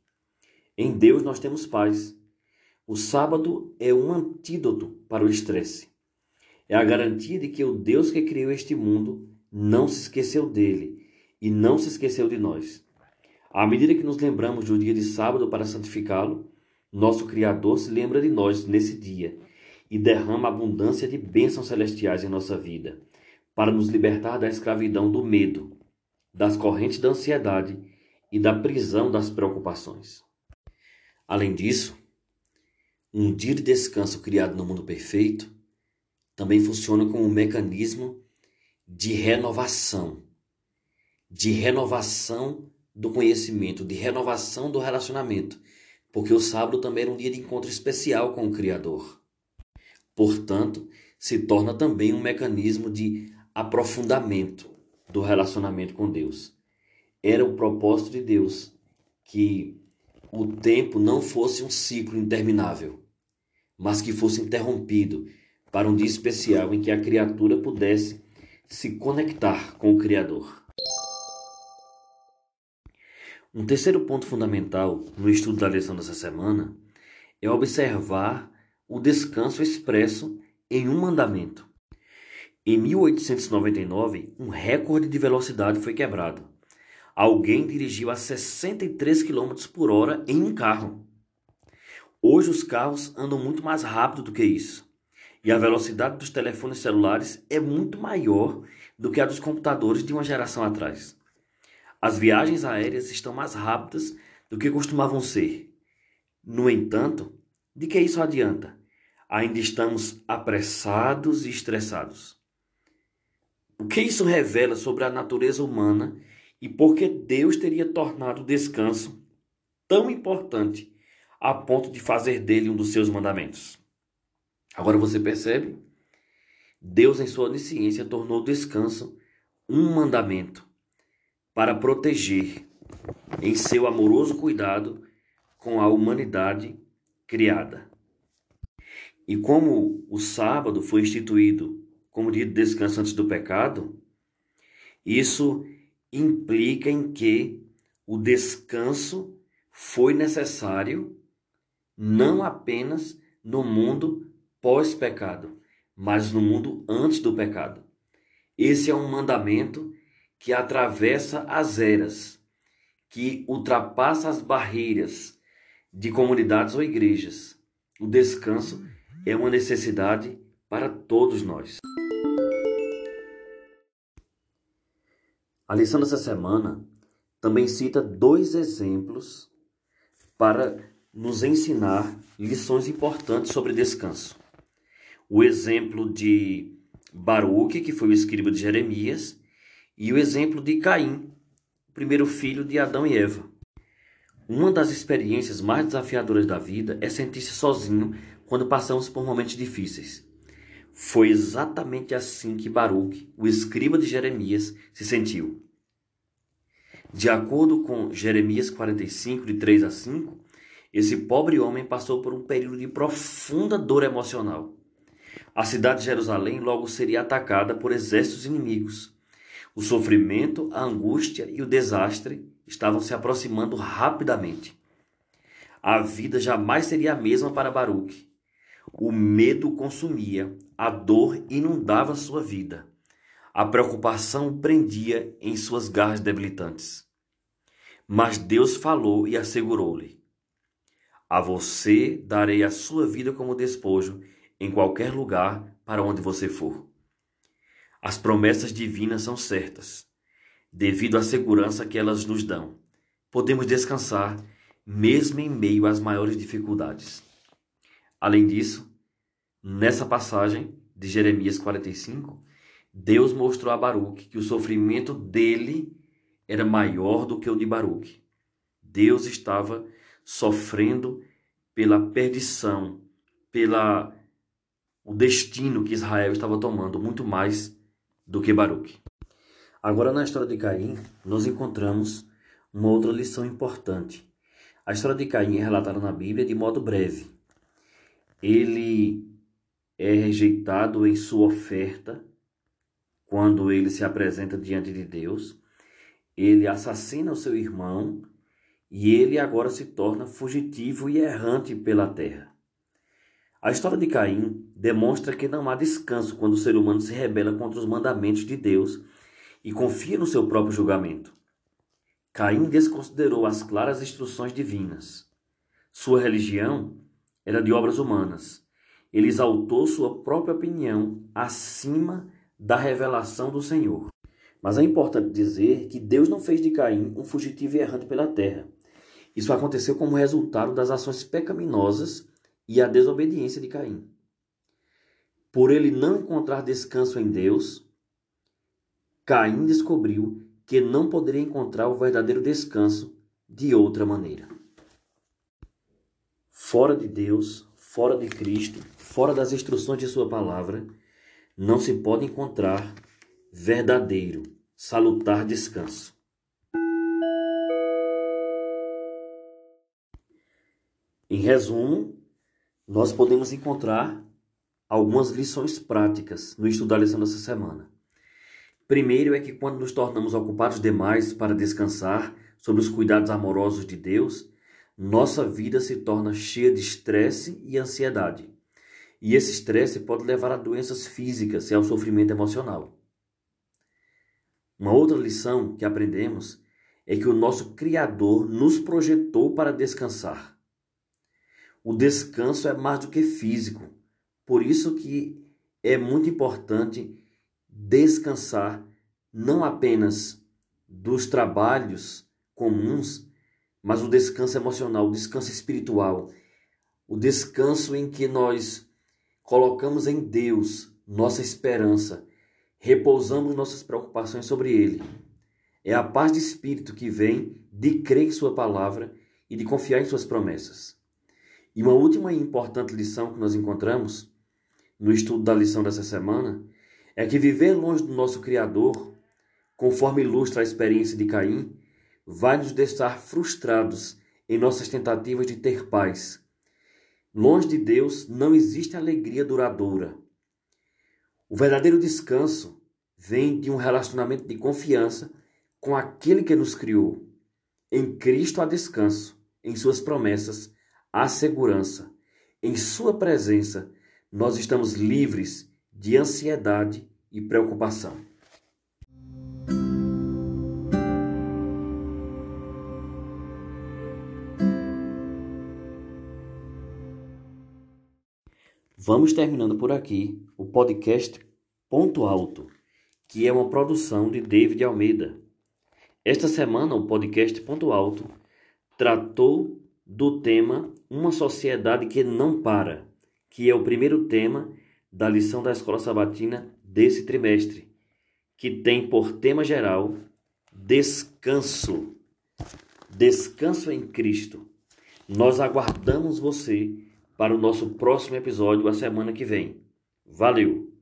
Em 0.76 0.92
Deus 0.92 1.22
nós 1.22 1.38
temos 1.38 1.66
paz. 1.66 2.14
O 2.86 2.96
sábado 2.96 3.74
é 3.80 3.94
um 3.94 4.12
antídoto 4.12 4.90
para 5.08 5.24
o 5.24 5.28
estresse. 5.28 5.88
É 6.68 6.74
a 6.74 6.84
garantia 6.84 7.38
de 7.38 7.48
que 7.48 7.64
o 7.64 7.72
Deus 7.72 8.10
que 8.10 8.22
criou 8.22 8.50
este 8.50 8.74
mundo 8.74 9.28
não 9.58 9.88
se 9.88 10.02
esqueceu 10.02 10.50
dele 10.50 11.08
e 11.40 11.50
não 11.50 11.78
se 11.78 11.88
esqueceu 11.88 12.28
de 12.28 12.36
nós. 12.36 12.84
À 13.50 13.66
medida 13.66 13.94
que 13.94 14.02
nos 14.02 14.18
lembramos 14.18 14.66
do 14.66 14.78
dia 14.78 14.92
de 14.92 15.02
sábado 15.02 15.48
para 15.48 15.64
santificá-lo, 15.64 16.52
nosso 16.92 17.24
Criador 17.24 17.78
se 17.78 17.90
lembra 17.90 18.20
de 18.20 18.28
nós 18.28 18.66
nesse 18.66 18.98
dia 18.98 19.38
e 19.90 19.98
derrama 19.98 20.48
abundância 20.48 21.08
de 21.08 21.16
bênçãos 21.16 21.68
celestiais 21.68 22.22
em 22.22 22.28
nossa 22.28 22.58
vida, 22.58 23.00
para 23.54 23.72
nos 23.72 23.88
libertar 23.88 24.36
da 24.36 24.46
escravidão 24.46 25.10
do 25.10 25.24
medo, 25.24 25.74
das 26.34 26.54
correntes 26.54 26.98
da 26.98 27.08
ansiedade 27.08 27.78
e 28.30 28.38
da 28.38 28.52
prisão 28.52 29.10
das 29.10 29.30
preocupações. 29.30 30.22
Além 31.26 31.54
disso, 31.54 31.96
um 33.10 33.34
dia 33.34 33.54
de 33.54 33.62
descanso 33.62 34.20
criado 34.20 34.54
no 34.54 34.66
mundo 34.66 34.84
perfeito 34.84 35.50
também 36.34 36.60
funciona 36.60 37.06
como 37.06 37.24
um 37.24 37.30
mecanismo 37.30 38.25
de 38.86 39.12
renovação, 39.12 40.22
de 41.30 41.50
renovação 41.50 42.70
do 42.94 43.10
conhecimento, 43.10 43.84
de 43.84 43.94
renovação 43.94 44.70
do 44.70 44.78
relacionamento, 44.78 45.60
porque 46.12 46.32
o 46.32 46.40
sábado 46.40 46.80
também 46.80 47.02
era 47.02 47.12
um 47.12 47.16
dia 47.16 47.30
de 47.30 47.40
encontro 47.40 47.68
especial 47.68 48.32
com 48.32 48.46
o 48.46 48.52
Criador. 48.52 49.20
Portanto, 50.14 50.88
se 51.18 51.40
torna 51.40 51.74
também 51.74 52.12
um 52.12 52.20
mecanismo 52.20 52.88
de 52.88 53.34
aprofundamento 53.54 54.70
do 55.10 55.20
relacionamento 55.20 55.94
com 55.94 56.10
Deus. 56.10 56.56
Era 57.22 57.44
o 57.44 57.54
propósito 57.54 58.12
de 58.12 58.22
Deus 58.22 58.72
que 59.24 59.80
o 60.30 60.46
tempo 60.46 60.98
não 60.98 61.20
fosse 61.20 61.62
um 61.62 61.70
ciclo 61.70 62.18
interminável, 62.18 63.02
mas 63.76 64.00
que 64.00 64.12
fosse 64.12 64.40
interrompido 64.40 65.26
para 65.70 65.88
um 65.88 65.96
dia 65.96 66.06
especial 66.06 66.72
em 66.72 66.80
que 66.80 66.90
a 66.90 67.00
criatura 67.00 67.58
pudesse 67.58 68.25
se 68.68 68.96
conectar 68.96 69.76
com 69.78 69.94
o 69.94 69.98
Criador. 69.98 70.62
Um 73.54 73.64
terceiro 73.64 74.00
ponto 74.00 74.26
fundamental 74.26 75.04
no 75.16 75.30
estudo 75.30 75.58
da 75.58 75.68
lição 75.68 75.94
dessa 75.94 76.14
semana 76.14 76.76
é 77.40 77.48
observar 77.48 78.50
o 78.88 79.00
descanso 79.00 79.62
expresso 79.62 80.38
em 80.70 80.88
um 80.88 81.00
mandamento. 81.00 81.66
Em 82.64 82.76
1899, 82.76 84.34
um 84.38 84.48
recorde 84.48 85.08
de 85.08 85.18
velocidade 85.18 85.80
foi 85.80 85.94
quebrado. 85.94 86.42
Alguém 87.14 87.66
dirigiu 87.66 88.10
a 88.10 88.16
63 88.16 89.22
km 89.22 89.54
por 89.72 89.90
hora 89.90 90.24
em 90.26 90.42
um 90.42 90.54
carro. 90.54 91.06
Hoje 92.20 92.50
os 92.50 92.62
carros 92.62 93.16
andam 93.16 93.38
muito 93.38 93.62
mais 93.62 93.84
rápido 93.84 94.24
do 94.24 94.32
que 94.32 94.44
isso. 94.44 94.85
E 95.46 95.52
a 95.52 95.58
velocidade 95.58 96.16
dos 96.16 96.28
telefones 96.28 96.78
celulares 96.78 97.40
é 97.48 97.60
muito 97.60 98.00
maior 98.00 98.64
do 98.98 99.12
que 99.12 99.20
a 99.20 99.24
dos 99.24 99.38
computadores 99.38 100.02
de 100.02 100.12
uma 100.12 100.24
geração 100.24 100.64
atrás. 100.64 101.16
As 102.02 102.18
viagens 102.18 102.64
aéreas 102.64 103.12
estão 103.12 103.32
mais 103.32 103.54
rápidas 103.54 104.16
do 104.50 104.58
que 104.58 104.68
costumavam 104.68 105.20
ser. 105.20 105.72
No 106.44 106.68
entanto, 106.68 107.32
De 107.76 107.86
que 107.86 108.00
isso 108.00 108.20
adianta? 108.20 108.76
Ainda 109.28 109.60
estamos 109.60 110.24
apressados 110.26 111.46
e 111.46 111.50
estressados. 111.50 112.36
O 113.78 113.86
que 113.86 114.00
isso 114.00 114.24
revela 114.24 114.74
sobre 114.74 115.04
a 115.04 115.10
natureza 115.10 115.62
humana 115.62 116.16
e 116.60 116.68
por 116.68 116.94
que 116.94 117.06
Deus 117.06 117.56
teria 117.56 117.92
tornado 117.92 118.42
o 118.42 118.44
descanso 118.46 119.22
tão 119.86 120.10
importante 120.10 120.92
a 121.38 121.54
ponto 121.54 121.92
de 121.92 122.00
fazer 122.00 122.40
dele 122.40 122.70
um 122.70 122.74
dos 122.74 122.92
seus 122.92 123.10
mandamentos? 123.10 123.85
Agora 124.76 124.98
você 124.98 125.18
percebe? 125.18 125.78
Deus, 126.80 127.18
em 127.18 127.26
sua 127.26 127.48
onisciência, 127.48 128.04
tornou 128.04 128.42
o 128.42 128.44
descanso 128.44 129.18
um 129.66 129.94
mandamento 129.94 130.68
para 131.54 131.74
proteger, 131.74 132.68
em 133.40 133.54
seu 133.54 133.86
amoroso 133.86 134.36
cuidado 134.36 135.02
com 135.56 135.80
a 135.80 135.88
humanidade 135.88 136.78
criada. 137.26 137.90
E 139.26 139.36
como 139.36 140.06
o 140.08 140.18
sábado 140.18 140.82
foi 140.82 141.00
instituído 141.00 141.82
como 142.10 142.30
dia 142.30 142.46
de 142.46 142.52
descanso 142.52 143.00
antes 143.00 143.14
do 143.14 143.26
pecado, 143.26 144.00
isso 145.04 145.66
implica 146.12 146.90
em 146.90 147.12
que 147.12 147.66
o 148.06 148.18
descanso 148.18 149.36
foi 149.72 150.14
necessário 150.14 151.18
não 151.96 152.42
apenas 152.42 153.18
no 153.42 153.64
mundo 153.64 154.30
pós-pecado, 154.66 155.60
mas 155.94 156.32
no 156.32 156.40
mundo 156.40 156.84
antes 156.88 157.20
do 157.20 157.32
pecado. 157.32 157.84
Esse 158.58 158.90
é 158.90 158.94
um 158.96 159.08
mandamento 159.08 159.94
que 160.40 160.52
atravessa 160.52 161.42
as 161.42 161.78
eras, 161.78 162.40
que 163.08 163.44
ultrapassa 163.46 164.28
as 164.28 164.42
barreiras 164.42 165.38
de 165.92 166.10
comunidades 166.10 166.74
ou 166.74 166.82
igrejas. 166.82 167.56
O 168.00 168.08
descanso 168.08 168.84
é 169.24 169.36
uma 169.36 169.50
necessidade 169.50 170.36
para 170.68 170.88
todos 170.88 171.44
nós. 171.44 171.78
A 175.68 175.76
lição 175.76 176.00
dessa 176.00 176.16
semana 176.16 176.84
também 177.40 177.68
cita 177.68 178.02
dois 178.02 178.56
exemplos 178.56 179.48
para 180.36 180.76
nos 181.14 181.44
ensinar 181.44 182.18
lições 182.36 182.88
importantes 182.88 183.52
sobre 183.52 183.72
descanso. 183.72 184.44
O 185.28 185.42
exemplo 185.42 186.08
de 186.08 186.72
Baruque, 187.12 187.80
que 187.80 187.90
foi 187.90 188.08
o 188.08 188.12
escriba 188.12 188.48
de 188.48 188.60
Jeremias, 188.60 189.36
e 189.98 190.12
o 190.12 190.18
exemplo 190.18 190.60
de 190.60 190.76
Caim, 190.76 191.32
primeiro 191.92 192.24
filho 192.26 192.64
de 192.64 192.78
Adão 192.78 193.04
e 193.04 193.18
Eva. 193.18 193.50
Uma 194.48 194.70
das 194.70 194.90
experiências 194.90 195.60
mais 195.60 195.84
desafiadoras 195.86 196.46
da 196.46 196.60
vida 196.60 196.96
é 197.00 197.08
sentir-se 197.08 197.50
sozinho 197.50 198.14
quando 198.46 198.66
passamos 198.66 199.08
por 199.08 199.26
momentos 199.26 199.56
difíceis. 199.56 200.24
Foi 200.92 201.28
exatamente 201.28 202.14
assim 202.14 202.56
que 202.56 202.68
Baruch, 202.68 203.28
o 203.36 203.48
escriba 203.48 203.98
de 203.98 204.06
Jeremias, 204.06 204.76
se 204.94 205.04
sentiu. 205.04 205.60
De 207.12 207.28
acordo 207.28 207.82
com 207.82 208.12
Jeremias 208.12 208.70
45, 208.70 209.44
de 209.44 209.54
3 209.54 209.82
a 209.82 209.90
5, 209.90 210.38
esse 210.92 211.16
pobre 211.16 211.58
homem 211.58 211.84
passou 211.84 212.22
por 212.22 212.32
um 212.32 212.44
período 212.44 212.78
de 212.78 212.86
profunda 212.86 213.76
dor 213.76 214.04
emocional. 214.04 214.76
A 215.54 215.64
cidade 215.64 216.00
de 216.00 216.06
Jerusalém 216.06 216.60
logo 216.60 216.86
seria 216.86 217.22
atacada 217.22 217.74
por 217.74 217.92
exércitos 217.92 218.46
inimigos. 218.46 219.14
O 219.74 219.82
sofrimento, 219.82 220.70
a 220.72 220.82
angústia 220.82 221.48
e 221.50 221.60
o 221.62 221.66
desastre 221.66 222.50
estavam 222.66 223.00
se 223.00 223.14
aproximando 223.14 223.76
rapidamente. 223.76 224.78
A 225.82 226.00
vida 226.00 226.40
jamais 226.40 226.86
seria 226.86 227.12
a 227.12 227.16
mesma 227.16 227.52
para 227.52 227.70
Baruch. 227.70 228.28
O 228.92 229.12
medo 229.12 229.72
consumia, 229.72 230.56
a 230.76 230.90
dor 230.90 231.44
inundava 231.48 232.14
sua 232.14 232.42
vida. 232.42 232.86
A 233.52 233.64
preocupação 233.64 234.58
prendia 234.58 235.34
em 235.40 235.56
suas 235.56 235.88
garras 235.88 236.20
debilitantes. 236.20 237.06
Mas 238.06 238.38
Deus 238.38 238.76
falou 238.76 239.26
e 239.26 239.36
assegurou-lhe: 239.36 240.20
A 241.28 241.40
você 241.40 242.16
darei 242.24 242.62
a 242.62 242.70
sua 242.70 243.06
vida 243.06 243.32
como 243.32 243.54
despojo 243.54 244.20
em 244.58 244.70
qualquer 244.70 245.12
lugar 245.12 245.64
para 245.84 246.02
onde 246.02 246.20
você 246.20 246.48
for. 246.48 246.86
As 248.00 248.16
promessas 248.16 248.72
divinas 248.72 249.22
são 249.22 249.36
certas, 249.36 250.06
devido 250.72 251.16
à 251.16 251.22
segurança 251.22 251.86
que 251.86 251.98
elas 251.98 252.24
nos 252.24 252.42
dão. 252.42 252.78
Podemos 253.30 253.66
descansar 253.66 254.36
mesmo 254.86 255.40
em 255.40 255.48
meio 255.48 255.86
às 255.86 255.98
maiores 255.98 256.36
dificuldades. 256.36 257.22
Além 258.20 258.46
disso, 258.46 258.88
nessa 259.62 260.06
passagem 260.06 260.74
de 260.94 261.08
Jeremias 261.08 261.58
45, 261.58 262.40
Deus 262.94 263.32
mostrou 263.32 263.72
a 263.72 263.76
Baruque 263.76 264.26
que 264.26 264.38
o 264.38 264.42
sofrimento 264.42 265.12
dele 265.12 265.92
era 266.48 266.64
maior 266.64 267.26
do 267.26 267.38
que 267.38 267.50
o 267.50 267.56
de 267.56 267.66
Baruque. 267.66 268.22
Deus 268.80 269.26
estava 269.26 269.84
sofrendo 270.24 271.22
pela 271.74 272.00
perdição, 272.10 273.02
pela 273.52 274.15
o 275.06 275.14
destino 275.14 275.84
que 275.84 275.94
Israel 275.94 276.32
estava 276.32 276.60
tomando 276.60 276.98
muito 276.98 277.24
mais 277.24 277.74
do 278.26 278.42
que 278.42 278.52
Baruque. 278.52 278.98
Agora 279.82 280.12
na 280.12 280.24
história 280.24 280.46
de 280.46 280.58
Caim, 280.58 280.98
nós 281.24 281.46
encontramos 281.46 282.26
uma 282.74 282.88
outra 282.88 283.10
lição 283.10 283.46
importante. 283.46 284.30
A 284.84 284.92
história 284.92 285.16
de 285.16 285.24
Caim 285.24 285.56
é 285.56 285.62
relatada 285.62 285.98
na 285.98 286.12
Bíblia 286.12 286.44
de 286.44 286.54
modo 286.54 286.80
breve 286.80 287.36
ele 288.42 289.26
é 289.98 290.12
rejeitado 290.12 291.06
em 291.06 291.16
sua 291.16 291.46
oferta 291.46 292.24
quando 293.24 293.72
ele 293.72 293.90
se 293.90 294.04
apresenta 294.04 294.56
diante 294.56 294.92
de 294.92 295.04
Deus. 295.04 295.58
Ele 296.36 296.66
assassina 296.66 297.32
o 297.32 297.36
seu 297.36 297.56
irmão 297.56 298.22
e 298.90 299.14
ele 299.14 299.38
agora 299.38 299.70
se 299.70 299.86
torna 299.86 300.26
fugitivo 300.26 301.08
e 301.08 301.18
errante 301.18 301.74
pela 301.74 302.06
terra. 302.06 302.54
A 303.66 303.72
história 303.72 303.98
de 303.98 304.06
Caim 304.06 304.64
demonstra 304.76 305.34
que 305.34 305.48
não 305.48 305.68
há 305.68 305.74
descanso 305.74 306.36
quando 306.36 306.52
o 306.52 306.56
ser 306.56 306.76
humano 306.76 307.00
se 307.00 307.12
rebela 307.12 307.52
contra 307.52 307.80
os 307.80 307.84
mandamentos 307.84 308.46
de 308.46 308.56
Deus 308.56 309.00
e 309.64 309.72
confia 309.72 310.16
no 310.16 310.24
seu 310.24 310.46
próprio 310.46 310.70
julgamento. 310.70 311.34
Caim 312.32 312.68
desconsiderou 312.68 313.44
as 313.44 313.64
claras 313.64 314.00
instruções 314.00 314.52
divinas. 314.52 315.28
Sua 315.92 316.20
religião 316.20 316.96
era 317.44 317.60
de 317.60 317.72
obras 317.72 317.98
humanas. 317.98 318.64
Ele 319.12 319.26
exaltou 319.26 319.84
sua 319.88 320.22
própria 320.22 320.54
opinião 320.54 321.24
acima 321.34 322.28
da 322.56 322.76
revelação 322.76 323.50
do 323.50 323.60
Senhor. 323.60 324.10
Mas 324.62 324.78
é 324.78 324.84
importante 324.84 325.30
dizer 325.30 325.88
que 325.88 325.98
Deus 325.98 326.28
não 326.28 326.38
fez 326.38 326.60
de 326.60 326.70
Caim 326.70 327.12
um 327.16 327.24
fugitivo 327.24 327.78
errante 327.78 328.06
pela 328.06 328.28
terra. 328.28 328.68
Isso 329.34 329.52
aconteceu 329.52 329.96
como 329.96 330.14
resultado 330.14 330.72
das 330.72 330.88
ações 330.88 331.24
pecaminosas 331.24 332.28
e 332.68 332.80
a 332.80 332.86
desobediência 332.86 333.60
de 333.60 333.68
Caim. 333.68 334.08
Por 335.50 335.70
ele 335.70 335.90
não 335.90 336.20
encontrar 336.20 336.62
descanso 336.62 337.18
em 337.18 337.30
Deus, 337.30 337.88
Caim 339.24 339.64
descobriu 339.64 340.42
que 340.66 340.80
não 340.80 341.08
poderia 341.08 341.40
encontrar 341.40 341.88
o 341.88 341.96
verdadeiro 341.96 342.42
descanso 342.42 343.16
de 343.48 343.74
outra 343.74 344.04
maneira 344.04 344.56
fora 346.58 346.96
de 346.96 347.06
Deus, 347.06 347.68
fora 347.76 348.18
de 348.18 348.26
Cristo, 348.28 348.80
fora 348.96 349.32
das 349.32 349.52
instruções 349.52 350.00
de 350.00 350.08
Sua 350.08 350.28
palavra, 350.28 350.84
não 351.56 351.78
se 351.78 351.94
pode 351.94 352.24
encontrar 352.24 352.92
verdadeiro, 353.52 354.42
salutar 354.74 355.44
descanso. 355.44 356.12
Em 361.30 361.40
resumo, 361.40 362.16
nós 362.86 363.12
podemos 363.12 363.52
encontrar 363.52 364.22
algumas 364.88 365.30
lições 365.30 365.78
práticas 365.78 366.56
no 366.56 366.68
estudo 366.68 366.88
da 366.88 366.98
lição 366.98 367.18
dessa 367.18 367.38
semana. 367.38 367.90
Primeiro 368.86 369.34
é 369.34 369.40
que 369.40 369.52
quando 369.52 369.80
nos 369.80 369.90
tornamos 369.90 370.34
ocupados 370.34 370.80
demais 370.80 371.34
para 371.34 371.54
descansar 371.54 372.32
sobre 372.58 372.80
os 372.80 372.88
cuidados 372.88 373.30
amorosos 373.30 373.84
de 373.84 373.96
Deus, 373.96 374.48
nossa 374.96 375.48
vida 375.48 375.80
se 375.80 375.96
torna 375.96 376.32
cheia 376.32 376.72
de 376.72 376.80
estresse 376.80 377.60
e 377.64 377.76
ansiedade. 377.76 378.48
E 379.20 379.34
esse 379.34 379.50
estresse 379.50 380.00
pode 380.00 380.24
levar 380.24 380.52
a 380.52 380.56
doenças 380.56 381.06
físicas 381.06 381.70
e 381.70 381.74
ao 381.74 381.82
sofrimento 381.82 382.30
emocional. 382.30 382.96
Uma 384.78 384.92
outra 384.92 385.16
lição 385.16 385.74
que 385.76 385.84
aprendemos 385.84 386.62
é 387.04 387.16
que 387.16 387.28
o 387.28 387.32
nosso 387.32 387.74
Criador 387.74 388.48
nos 388.48 388.78
projetou 388.78 389.54
para 389.54 389.72
descansar. 389.72 390.55
O 391.88 391.94
descanso 391.94 392.66
é 392.66 392.76
mais 392.76 392.98
do 392.98 393.06
que 393.12 393.22
físico, 393.22 393.80
por 394.44 394.60
isso 394.60 394.96
que 394.96 395.40
é 395.84 395.96
muito 395.96 396.28
importante 396.28 397.16
descansar 397.68 398.84
não 399.32 399.62
apenas 399.62 400.44
dos 400.88 401.28
trabalhos 401.28 402.28
comuns, 402.56 403.30
mas 403.80 404.02
o 404.02 404.08
descanso 404.08 404.58
emocional, 404.58 405.06
o 405.06 405.12
descanso 405.12 405.48
espiritual, 405.48 406.28
o 407.06 407.16
descanso 407.16 407.94
em 407.94 408.10
que 408.10 408.26
nós 408.26 408.84
colocamos 409.44 410.08
em 410.08 410.18
Deus 410.18 410.92
nossa 411.06 411.40
esperança, 411.40 412.26
repousamos 412.80 413.54
nossas 413.54 413.84
preocupações 413.84 414.44
sobre 414.44 414.72
Ele. 414.72 415.00
É 415.84 415.94
a 415.94 416.02
paz 416.02 416.32
de 416.32 416.40
espírito 416.40 416.96
que 416.96 417.08
vem 417.08 417.56
de 417.72 418.00
crer 418.00 418.26
em 418.26 418.32
Sua 418.32 418.56
palavra 418.56 419.14
e 419.48 419.54
de 419.54 419.62
confiar 419.62 420.00
em 420.00 420.04
Suas 420.04 420.24
promessas. 420.24 420.95
E 421.76 421.82
uma 421.82 421.92
última 421.92 422.32
e 422.32 422.40
importante 422.40 422.94
lição 422.94 423.34
que 423.34 423.38
nós 423.38 423.54
encontramos 423.54 424.32
no 424.98 425.12
estudo 425.12 425.44
da 425.44 425.52
lição 425.52 425.82
dessa 425.82 426.02
semana 426.02 426.64
é 427.14 427.26
que 427.26 427.38
viver 427.38 427.74
longe 427.74 428.02
do 428.02 428.14
nosso 428.14 428.40
Criador, 428.40 429.14
conforme 429.76 430.22
ilustra 430.22 430.62
a 430.62 430.64
experiência 430.64 431.18
de 431.18 431.26
Caim, 431.26 431.78
vai 432.26 432.56
nos 432.56 432.72
deixar 432.72 433.18
frustrados 433.18 434.18
em 434.48 434.56
nossas 434.56 434.88
tentativas 434.88 435.46
de 435.46 435.56
ter 435.56 435.90
paz. 435.90 436.42
Longe 437.34 437.68
de 437.68 437.76
Deus 437.76 438.26
não 438.26 438.54
existe 438.54 438.96
alegria 438.96 439.44
duradoura. 439.44 440.16
O 441.46 441.56
verdadeiro 441.58 442.00
descanso 442.00 442.80
vem 443.18 443.60
de 443.60 443.70
um 443.70 443.76
relacionamento 443.76 444.48
de 444.48 444.56
confiança 444.56 445.30
com 445.78 445.94
aquele 445.94 446.42
que 446.42 446.56
nos 446.56 446.74
criou. 446.74 447.28
Em 447.92 448.16
Cristo 448.16 448.62
há 448.62 448.64
descanso, 448.64 449.38
em 449.62 449.76
Suas 449.76 450.00
promessas 450.00 450.74
há 451.12 451.28
segurança. 451.28 452.10
Em 452.62 452.76
Sua 452.76 453.16
presença 453.18 453.90
nós 454.30 454.58
estamos 454.58 454.94
livres 454.94 455.72
de 455.92 456.16
ansiedade 456.16 457.08
e 457.30 457.40
preocupação. 457.40 458.16
Vamos 468.98 469.32
terminando 469.32 469.76
por 469.76 469.92
aqui 469.92 470.44
o 470.56 470.64
podcast 470.64 471.40
Ponto 471.88 472.24
Alto, 472.24 472.66
que 473.28 473.46
é 473.46 473.52
uma 473.52 473.70
produção 473.70 474.28
de 474.30 474.40
David 474.40 474.82
Almeida. 474.82 475.38
Esta 476.24 476.48
semana, 476.48 476.96
o 476.96 477.06
podcast 477.06 477.60
Ponto 477.60 477.92
Alto 477.92 478.28
tratou 478.98 479.80
do 480.06 480.40
tema 480.40 480.92
Uma 481.10 481.32
Sociedade 481.32 482.06
que 482.06 482.22
Não 482.22 482.62
Para, 482.62 483.06
que 483.50 483.68
é 483.68 483.74
o 483.74 483.82
primeiro 483.82 484.28
tema 484.28 484.70
da 485.10 485.28
lição 485.28 485.62
da 485.62 485.72
Escola 485.72 485.98
Sabatina 485.98 486.72
desse 486.84 487.26
trimestre, 487.26 487.88
que 488.56 488.70
tem 488.70 489.08
por 489.08 489.32
tema 489.32 489.64
geral 489.64 490.14
Descanso. 490.72 492.14
Descanso 493.10 493.90
em 493.90 494.06
Cristo. 494.06 494.66
Nós 495.26 495.58
aguardamos 495.58 496.38
você 496.38 496.94
para 497.36 497.54
o 497.54 497.58
nosso 497.58 497.90
próximo 497.90 498.36
episódio 498.36 498.86
a 498.86 498.94
semana 498.94 499.32
que 499.32 499.44
vem. 499.44 499.80
Valeu! 500.24 500.95